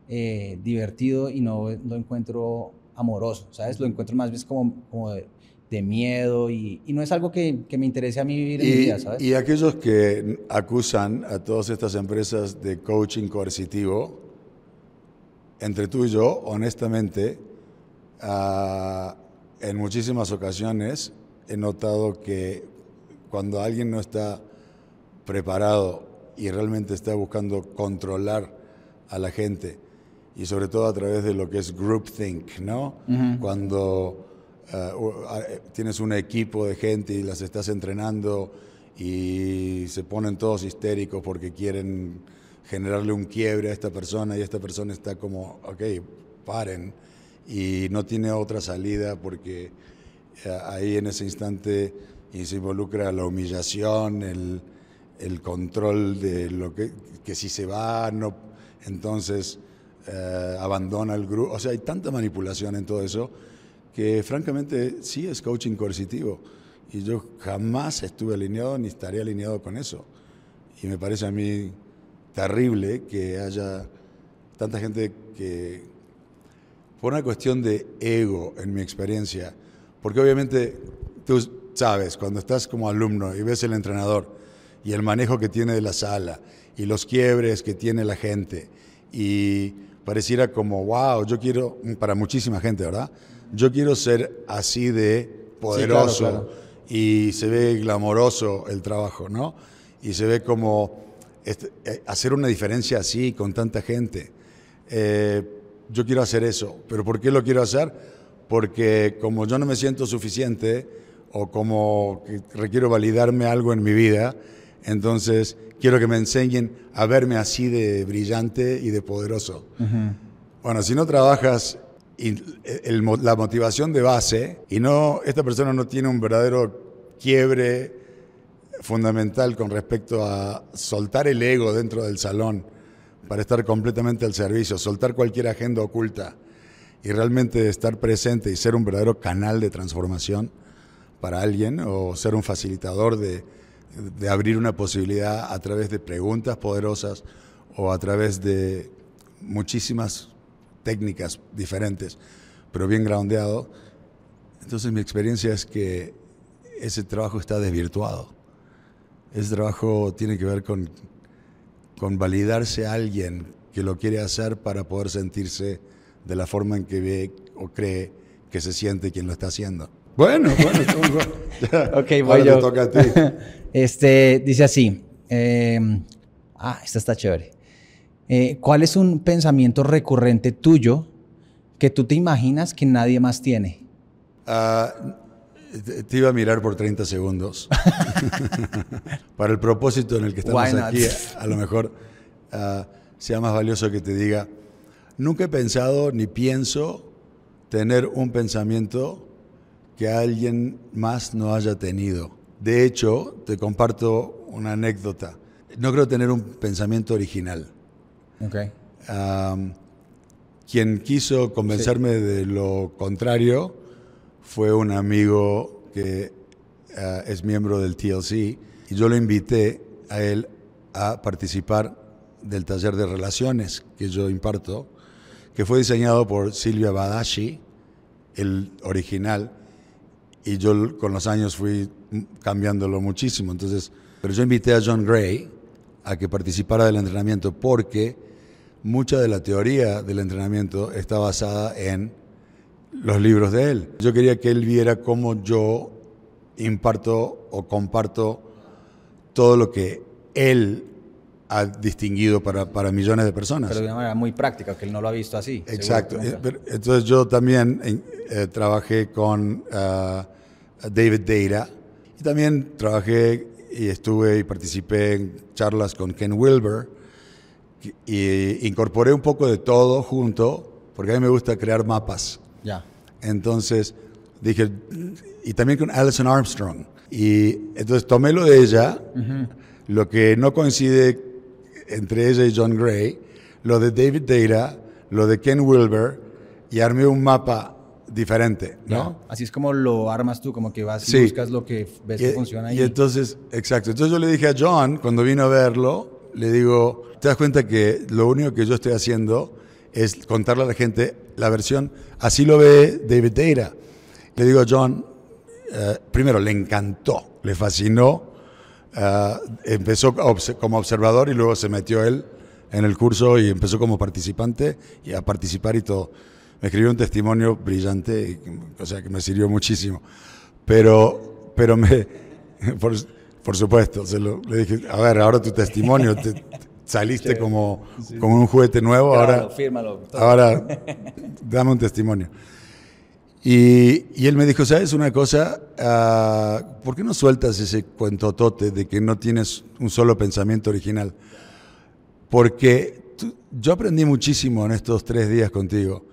eh, 0.08 0.58
divertido 0.64 1.30
y 1.30 1.42
no 1.42 1.70
lo 1.70 1.96
encuentro 1.96 2.72
amoroso, 2.96 3.48
¿sabes? 3.52 3.80
Lo 3.80 3.86
encuentro 3.88 4.16
más 4.16 4.30
bien 4.32 4.42
como, 4.44 4.74
como 4.90 5.12
de, 5.12 5.28
miedo 5.82 6.50
y, 6.50 6.82
y, 6.86 6.94
no 6.94 7.02
es 7.02 7.12
algo 7.12 7.30
que, 7.30 7.66
que, 7.68 7.78
me 7.78 7.86
interese 7.86 8.22
a 8.22 8.24
mí 8.24 8.38
vivir 8.38 8.62
en 8.62 8.68
mi 8.68 8.78
vida, 8.78 9.00
¿sabes? 9.00 9.22
Y 9.22 9.34
aquellos 9.34 9.76
que 9.76 10.40
acusan 10.48 11.26
a 11.26 11.40
todas 11.40 11.70
estas 11.70 11.94
empresas 11.96 12.62
de 12.64 12.80
coaching 12.80 13.28
coercitivo, 13.28 14.18
entre 15.60 15.90
tú 15.90 16.06
y 16.06 16.10
yo, 16.10 16.42
honestamente, 16.46 17.38
ah, 18.22 19.18
en 19.60 19.78
muchísimas 19.78 20.32
ocasiones 20.32 21.14
he 21.48 21.58
notado 21.58 22.22
que 22.22 22.66
cuando 23.30 23.62
alguien 23.62 23.92
no 23.92 24.00
está 24.00 24.42
preparado 25.26 26.08
y 26.38 26.50
realmente 26.52 26.94
está 26.94 27.14
buscando 27.16 27.64
controlar 27.76 28.56
a 29.10 29.20
la 29.20 29.32
gente, 29.32 29.80
y 30.38 30.46
sobre 30.46 30.68
todo 30.68 30.86
a 30.86 30.94
través 30.94 31.24
de 31.24 31.34
lo 31.34 31.50
que 31.50 31.58
es 31.58 31.76
groupthink, 31.76 32.60
¿no? 32.60 32.94
Cuando 33.40 34.28
ah, 34.72 35.42
tienes 35.74 36.00
un 36.00 36.14
equipo 36.14 36.68
de 36.68 36.76
gente 36.76 37.14
y 37.14 37.24
las 37.24 37.42
estás 37.42 37.70
entrenando 37.70 38.52
y 38.98 39.86
se 39.88 40.04
ponen 40.04 40.38
todos 40.38 40.64
histéricos 40.64 41.24
porque 41.24 41.54
quieren 41.54 42.22
generarle 42.66 43.14
un 43.14 43.26
quiebre 43.26 43.70
a 43.70 43.74
esta 43.74 43.90
persona 43.90 44.38
y 44.38 44.42
esta 44.42 44.60
persona 44.60 44.94
está 44.94 45.16
como, 45.16 45.60
ok, 45.64 45.82
paren, 46.46 46.94
y 47.48 47.88
no 47.90 48.06
tiene 48.06 48.32
otra 48.32 48.62
salida 48.62 49.16
porque 49.16 49.72
eh, 50.46 50.60
ahí 50.66 50.98
en 50.98 51.08
ese 51.08 51.24
instante 51.24 51.94
se 52.46 52.56
involucra 52.58 53.12
la 53.12 53.26
humillación, 53.26 54.22
el, 54.22 54.62
el, 55.20 55.42
control 55.42 56.20
de 56.20 56.52
lo 56.52 56.76
que, 56.76 56.92
que 57.24 57.34
si 57.34 57.50
se 57.50 57.66
va, 57.66 58.12
no, 58.12 58.36
entonces 58.86 59.60
eh, 60.08 60.58
abandona 60.60 61.16
el 61.16 61.26
grupo. 61.26 61.54
O 61.54 61.60
sea, 61.60 61.72
hay 61.72 61.80
tanta 61.80 62.12
manipulación 62.12 62.76
en 62.76 62.86
todo 62.86 63.02
eso 63.02 63.30
que 63.94 64.22
francamente 64.24 64.98
sí 65.02 65.28
es 65.28 65.42
coaching 65.42 65.76
coercitivo. 65.76 66.40
Y 66.94 67.04
yo 67.04 67.26
jamás 67.40 68.04
estuve 68.04 68.36
alineado 68.36 68.78
ni 68.78 68.88
estaré 68.88 69.22
alineado 69.22 69.62
con 69.62 69.76
eso. 69.76 70.06
Y 70.82 70.88
me 70.88 70.98
parece 70.98 71.26
a 71.26 71.32
mí 71.32 71.72
terrible 72.34 73.04
que 73.04 73.40
haya 73.40 73.86
tanta 74.58 74.80
gente 74.80 75.12
que, 75.36 75.84
por 77.02 77.14
una 77.14 77.24
cuestión 77.24 77.62
de 77.62 77.86
ego, 78.00 78.54
en 78.58 78.74
mi 78.74 78.82
experiencia, 78.82 79.54
porque 80.02 80.20
obviamente 80.20 80.78
tú 81.26 81.40
sabes, 81.74 82.18
cuando 82.18 82.40
estás 82.40 82.68
como 82.68 82.90
alumno 82.90 83.36
y 83.36 83.44
ves 83.44 83.64
el 83.64 83.74
entrenador 83.74 84.36
y 84.84 84.94
el 84.94 85.04
manejo 85.04 85.38
que 85.38 85.50
tiene 85.50 85.74
de 85.74 85.82
la 85.82 85.94
sala 85.94 86.40
y 86.76 86.86
los 86.86 87.06
quiebres 87.06 87.62
que 87.62 87.74
tiene 87.74 88.04
la 88.04 88.16
gente 88.16 88.70
y 89.12 89.72
pareciera 90.06 90.52
como, 90.52 90.86
wow, 90.86 91.26
yo 91.26 91.40
quiero, 91.40 91.78
para 92.00 92.16
muchísima 92.16 92.60
gente, 92.60 92.86
¿verdad? 92.86 93.12
Yo 93.54 93.72
quiero 93.72 93.96
ser 93.96 94.44
así 94.48 94.90
de 94.90 95.30
poderoso 95.60 96.50
y 96.88 97.32
se 97.34 97.48
ve 97.48 97.76
glamoroso 97.76 98.66
el 98.70 98.82
trabajo, 98.82 99.30
¿no? 99.30 99.56
Y 100.02 100.14
se 100.14 100.26
ve 100.26 100.44
como 100.44 101.04
este, 101.44 101.72
eh, 101.86 102.04
hacer 102.06 102.34
una 102.34 102.48
diferencia 102.48 103.00
así 103.00 103.34
con 103.34 103.54
tanta 103.54 103.82
gente. 103.82 104.32
Eh, 104.90 105.44
yo 105.92 106.06
quiero 106.06 106.22
hacer 106.22 106.44
eso. 106.44 106.78
¿Pero 106.88 107.04
por 107.06 107.20
qué 107.20 107.32
lo 107.32 107.44
quiero 107.44 107.62
hacer? 107.62 107.92
Porque 108.48 109.18
como 109.20 109.46
yo 109.46 109.58
no 109.60 109.66
me 109.66 109.76
siento 109.76 110.06
suficiente 110.06 110.88
o 111.32 111.52
como 111.52 112.24
requiero 112.54 112.90
validarme 112.90 113.46
algo 113.46 113.74
en 113.74 113.84
mi 113.84 113.94
vida, 113.94 114.36
entonces 114.84 115.58
quiero 115.80 116.00
que 116.00 116.08
me 116.08 116.18
enseñen 116.18 116.72
a 116.94 117.06
verme 117.06 117.36
así 117.38 117.68
de 117.68 118.06
brillante 118.06 118.80
y 118.82 118.90
de 118.90 119.02
poderoso. 119.02 119.66
Bueno, 120.64 120.82
si 120.82 120.96
no 120.96 121.06
trabajas 121.06 121.78
el- 122.18 122.44
la 123.22 123.36
motivación 123.36 123.94
de 123.94 124.02
base 124.02 124.60
y 124.70 124.80
no 124.80 125.22
esta 125.26 125.44
persona 125.44 125.72
no 125.74 125.86
tiene 125.88 126.08
un 126.08 126.20
verdadero 126.20 127.16
quiebre 127.20 127.94
fundamental 128.82 129.56
con 129.56 129.70
respecto 129.70 130.24
a 130.24 130.64
soltar 130.74 131.28
el 131.28 131.42
ego 131.42 131.74
dentro 131.74 132.04
del 132.04 132.18
salón 132.18 132.64
para 133.28 133.42
estar 133.42 133.64
completamente 133.66 134.26
al 134.26 134.34
servicio, 134.34 134.78
soltar 134.78 135.14
cualquier 135.14 135.48
agenda 135.48 135.82
oculta 135.82 136.36
y 137.04 137.12
realmente 137.12 137.70
estar 137.70 138.00
presente 138.00 138.52
y 138.52 138.56
ser 138.56 138.76
un 138.76 138.86
verdadero 138.86 139.20
canal 139.20 139.60
de 139.60 139.70
transformación 139.70 140.52
para 141.22 141.42
alguien 141.42 141.80
o 141.80 142.16
ser 142.16 142.36
un 142.36 142.44
facilitador 142.44 143.18
de, 143.18 143.44
abrir 144.30 144.58
una 144.58 144.76
posibilidad 144.76 145.52
a 145.52 145.60
través 145.60 145.90
de 145.90 146.00
preguntas 146.00 146.58
poderosas 146.58 147.24
o 147.76 147.92
a 147.92 147.98
través 147.98 148.42
de 148.42 148.92
muchísimas 149.42 150.30
técnicas 150.84 151.40
diferentes, 151.54 152.18
pero 152.72 152.88
bien 152.88 153.04
groundeado. 153.04 153.70
Entonces 154.62 154.92
mi 154.92 155.02
experiencia 155.02 155.54
es 155.54 155.66
que 155.66 156.14
ese 156.80 157.04
trabajo 157.04 157.40
está 157.40 157.60
desvirtuado. 157.60 158.30
Ese 159.34 159.56
trabajo 159.56 160.14
tiene 160.16 160.38
que 160.38 160.46
ver 160.46 160.64
con, 160.64 160.90
con 162.00 162.18
validarse 162.18 162.86
a 162.86 162.94
alguien 162.94 163.48
que 163.74 163.84
lo 163.84 163.98
quiere 163.98 164.20
hacer 164.20 164.58
para 164.58 164.84
poder 164.86 165.10
sentirse 165.10 165.80
de 166.26 166.36
la 166.36 166.48
forma 166.48 166.78
en 166.78 166.86
que 166.86 167.00
ve 167.00 167.32
o 167.56 167.70
cree 167.70 168.12
que 168.52 168.62
se 168.62 168.74
siente 168.74 169.12
quien 169.12 169.28
lo 169.28 169.34
está 169.34 169.48
haciendo. 169.48 169.90
Bueno, 170.16 170.50
bueno, 170.62 170.80
tú- 170.92 171.68
ya. 171.72 171.92
Ok, 171.94 172.10
voy 172.24 172.40
Ahora 172.40 172.44
yo. 172.46 172.56
te 172.56 172.62
toca 172.62 172.82
a 172.84 172.92
ti. 172.92 173.00
Este, 173.74 174.42
dice 174.46 174.64
así. 174.64 175.04
eh, 175.30 175.80
ah, 176.56 176.80
esta 176.84 176.98
está 176.98 177.16
chévere. 177.16 177.52
Eh, 178.30 178.58
¿Cuál 178.60 178.82
es 178.82 178.96
un 178.96 179.20
pensamiento 179.20 179.84
recurrente 179.84 180.52
tuyo 180.52 181.06
que 181.78 181.90
tú 181.90 182.06
te 182.06 182.16
imaginas 182.16 182.74
que 182.74 182.86
nadie 182.86 183.20
más 183.20 183.42
tiene? 183.42 183.86
Ah, 184.48 184.94
te, 186.08 186.18
iba 186.18 186.30
a 186.30 186.34
mirar 186.34 186.62
por 186.62 186.76
30 186.76 187.06
segundos. 187.06 187.70
Para 189.38 189.54
el 189.54 189.60
propósito 189.60 190.18
en 190.18 190.26
el 190.26 190.34
que 190.34 190.42
estamos 190.42 190.74
aquí, 190.74 191.04
a 191.38 191.48
lo 191.48 191.56
mejor 191.56 191.92
ah, 192.52 192.88
sea 193.18 193.40
más 193.42 193.54
valioso 193.54 193.92
que 193.92 194.02
te 194.02 194.16
diga, 194.16 194.48
nunca 195.18 195.46
he 195.46 195.48
pensado 195.48 196.12
ni 196.12 196.28
pienso 196.28 197.12
tener 197.70 198.06
un 198.08 198.32
pensamiento 198.32 199.28
que 199.98 200.10
alguien 200.10 200.80
más 200.94 201.34
no 201.34 201.54
haya 201.54 201.76
tenido. 201.76 202.32
De 202.60 202.86
hecho, 202.86 203.36
te 203.46 203.58
comparto 203.58 204.46
una 204.48 204.74
anécdota. 204.74 205.38
No 205.78 205.92
creo 205.92 206.08
tener 206.08 206.32
un 206.32 206.42
pensamiento 206.42 207.14
original. 207.14 207.72
Ok. 208.40 208.56
Am, 209.08 209.74
quien 210.70 211.00
quiso 211.00 211.54
convencerme 211.54 212.10
de 212.10 212.46
lo 212.46 212.94
contrario 212.98 213.77
fue 214.48 214.74
un 214.74 214.92
amigo 214.92 215.84
que 215.94 216.32
ah, 216.98 217.22
es 217.28 217.44
miembro 217.44 217.80
del 217.80 217.98
TLC 217.98 218.32
y 218.90 218.96
yo 218.96 219.10
lo 219.10 219.18
invité 219.18 219.82
a 220.10 220.22
él 220.22 220.48
a 220.94 221.22
participar 221.22 222.02
del 222.42 222.64
taller 222.64 222.96
de 222.96 223.06
relaciones 223.06 223.84
que 223.98 224.08
yo 224.08 224.30
imparto, 224.30 224.88
que 225.54 225.66
fue 225.66 225.80
diseñado 225.80 226.26
por 226.26 226.54
Silvia 226.54 226.92
Badashi, 226.92 227.60
el 228.36 228.72
original, 228.84 229.52
y 230.46 230.58
yo 230.58 230.98
con 230.98 231.12
los 231.12 231.28
años 231.28 231.58
fui 231.58 231.90
cambiándolo 232.42 233.02
muchísimo. 233.02 233.52
Entonces, 233.52 233.92
pero 234.22 234.34
yo 234.34 234.44
invité 234.44 234.74
a 234.74 234.82
John 234.84 235.06
Gray 235.06 235.50
a 236.06 236.16
que 236.16 236.30
participara 236.30 236.86
del 236.86 236.96
entrenamiento 236.96 237.52
porque 237.52 238.16
mucha 238.82 239.20
de 239.20 239.28
la 239.28 239.44
teoría 239.44 240.02
del 240.04 240.20
entrenamiento 240.20 240.94
está 240.94 241.18
basada 241.18 241.78
en 241.78 242.14
los 243.04 243.22
libros 243.22 243.52
de 243.52 243.72
él. 243.72 243.90
Yo 244.00 244.14
quería 244.14 244.40
que 244.40 244.50
él 244.50 244.66
viera 244.66 244.98
cómo 244.98 245.42
yo 245.44 245.92
imparto 246.58 247.48
o 247.52 247.68
comparto 247.68 248.42
todo 249.34 249.56
lo 249.58 249.72
que 249.72 250.02
él 250.34 250.84
ha 251.50 251.66
distinguido 251.66 252.42
para, 252.42 252.72
para 252.72 252.92
millones 252.92 253.26
de 253.26 253.32
personas. 253.34 253.70
Pero 253.70 253.82
de 253.82 253.86
una 253.88 253.96
manera 253.96 254.16
muy 254.16 254.32
práctica, 254.34 254.78
que 254.78 254.86
él 254.86 254.92
no 254.92 255.00
lo 255.02 255.08
ha 255.08 255.12
visto 255.12 255.38
así. 255.38 255.64
Exacto. 255.68 256.18
Eh, 256.22 256.38
Entonces 256.68 257.04
yo 257.06 257.28
también 257.28 257.80
en- 257.84 258.04
eh, 258.30 258.48
trabajé 258.48 259.10
con 259.12 259.64
ah, 259.72 260.28
David 260.92 261.22
Deira 261.22 261.70
y 262.20 262.24
también 262.24 262.74
trabajé 262.78 263.48
y 263.72 263.88
estuve 263.88 264.40
y 264.40 264.44
participé 264.44 265.14
en 265.14 265.36
charlas 265.54 265.94
con 265.96 266.14
Ken 266.14 266.34
Wilber 266.34 266.90
y 268.06 268.68
incorporé 268.68 269.14
un 269.14 269.22
poco 269.22 269.48
de 269.48 269.58
todo 269.60 270.02
junto 270.04 270.74
porque 270.96 271.12
a 271.12 271.16
mí 271.16 271.22
me 271.22 271.30
gusta 271.30 271.56
crear 271.56 271.86
mapas. 271.86 272.40
Ya. 272.68 272.84
Entonces 273.22 273.96
dije, 274.42 274.70
y 275.44 275.54
también 275.54 275.80
con 275.80 275.90
Alison 275.90 276.28
Armstrong. 276.28 276.86
Y 277.10 277.52
entonces 277.76 278.06
tomé 278.06 278.34
lo 278.34 278.44
de 278.46 278.60
ella, 278.60 279.02
lo 279.88 280.10
que 280.10 280.36
no 280.38 280.54
coincide 280.54 281.20
entre 281.88 282.30
ella 282.30 282.46
y 282.46 282.54
John 282.54 282.76
Gray, 282.78 283.18
lo 283.64 283.80
de 283.80 283.92
David 283.92 284.24
Deira, 284.24 284.78
lo 285.10 285.26
de 285.26 285.40
Ken 285.40 285.62
Wilber, 285.62 286.20
y 286.70 286.82
armé 286.82 287.08
un 287.08 287.24
mapa 287.24 287.74
diferente, 288.14 288.78
¿no? 288.88 288.96
¿no? 289.04 289.20
Así 289.30 289.46
es 289.46 289.52
como 289.52 289.72
lo 289.74 290.12
armas 290.12 290.42
tú, 290.42 290.52
como 290.52 290.74
que 290.74 290.84
vas 290.84 291.08
y 291.08 291.12
Sí. 291.12 291.22
buscas 291.24 291.50
lo 291.50 291.64
que 291.66 291.88
ves 292.06 292.20
que 292.20 292.32
funciona 292.32 292.74
y 292.74 292.80
ahí. 292.80 292.84
entonces, 292.86 293.38
exacto. 293.52 293.92
Entonces 293.92 294.12
yo 294.12 294.20
le 294.20 294.28
dije 294.28 294.48
a 294.50 294.56
John, 294.58 294.98
cuando 294.98 295.24
vino 295.24 295.44
a 295.44 295.48
verlo, 295.48 296.30
le 296.34 296.52
digo, 296.52 297.04
¿te 297.22 297.30
das 297.30 297.38
cuenta 297.38 297.66
que 297.66 298.06
lo 298.10 298.28
único 298.28 298.54
que 298.54 298.66
yo 298.66 298.76
estoy 298.76 298.92
haciendo 298.94 299.58
es 299.94 300.26
contarle 300.26 300.64
a 300.64 300.68
la 300.68 300.74
gente 300.74 301.16
la 301.38 301.50
versión, 301.50 301.92
así 302.20 302.46
lo 302.46 302.58
ve 302.58 303.02
David 303.08 303.32
Deira? 303.32 303.74
Le 304.36 304.46
digo 304.46 304.60
a 304.60 304.66
John, 304.68 305.06
eh, 305.72 305.98
primero, 306.12 306.40
le 306.40 306.52
encantó, 306.52 307.40
le 307.44 307.56
fascinó, 307.56 308.34
eh, 308.96 309.34
empezó 309.66 310.14
como 310.60 310.78
observador 310.78 311.30
y 311.30 311.34
luego 311.34 311.56
se 311.56 311.70
metió 311.70 312.04
él 312.04 312.26
en 312.72 312.84
el 312.86 312.98
curso 312.98 313.38
y 313.40 313.50
empezó 313.50 313.80
como 313.80 313.98
participante 313.98 314.78
y 315.06 315.14
a 315.14 315.22
participar 315.22 315.76
y 315.76 315.82
todo. 315.82 316.12
Me 316.62 316.68
escribió 316.68 316.90
un 316.90 316.98
testimonio 316.98 317.56
brillante, 317.56 318.32
y, 318.32 318.82
o 318.82 318.86
sea, 318.86 319.02
que 319.02 319.10
me 319.10 319.22
sirvió 319.22 319.48
muchísimo. 319.48 320.02
Pero, 320.66 321.54
pero 321.56 321.78
me, 321.78 322.08
por, 322.80 322.94
por 323.44 323.56
supuesto, 323.56 324.06
se 324.06 324.20
lo, 324.20 324.42
le 324.48 324.66
dije, 324.66 324.88
a 324.90 324.98
ver, 325.00 325.20
ahora 325.20 325.42
tu 325.42 325.52
testimonio, 325.52 326.16
te- 326.16 326.44
saliste 326.88 327.38
como, 327.38 327.84
como 328.20 328.36
un 328.40 328.48
juguete 328.48 328.82
nuevo, 328.82 329.14
ahora, 329.16 329.50
fírmalo. 329.50 329.98
todo. 330.10 330.20
ahora 330.22 330.66
dame 331.48 331.72
un 331.74 331.78
testimonio. 331.78 332.30
Y, 333.44 334.06
y 334.16 334.28
él 334.28 334.36
me 334.36 334.46
dijo, 334.46 334.66
¿sabes 334.66 334.92
una 334.94 335.12
cosa? 335.14 335.62
Ah, 335.78 336.62
¿Por 336.84 336.96
qué 336.96 337.04
no 337.04 337.14
sueltas 337.14 337.60
ese 337.60 337.84
cuentotote 337.84 338.72
de 338.72 338.88
que 338.88 339.00
no 339.00 339.18
tienes 339.20 339.64
un 339.80 339.90
solo 339.90 340.18
pensamiento 340.18 340.70
original? 340.70 341.14
Porque 342.30 343.14
tú- 343.18 343.36
yo 343.52 343.74
aprendí 343.74 344.06
muchísimo 344.06 344.66
en 344.66 344.72
estos 344.72 345.06
tres 345.06 345.30
días 345.30 345.52
contigo. 345.52 346.06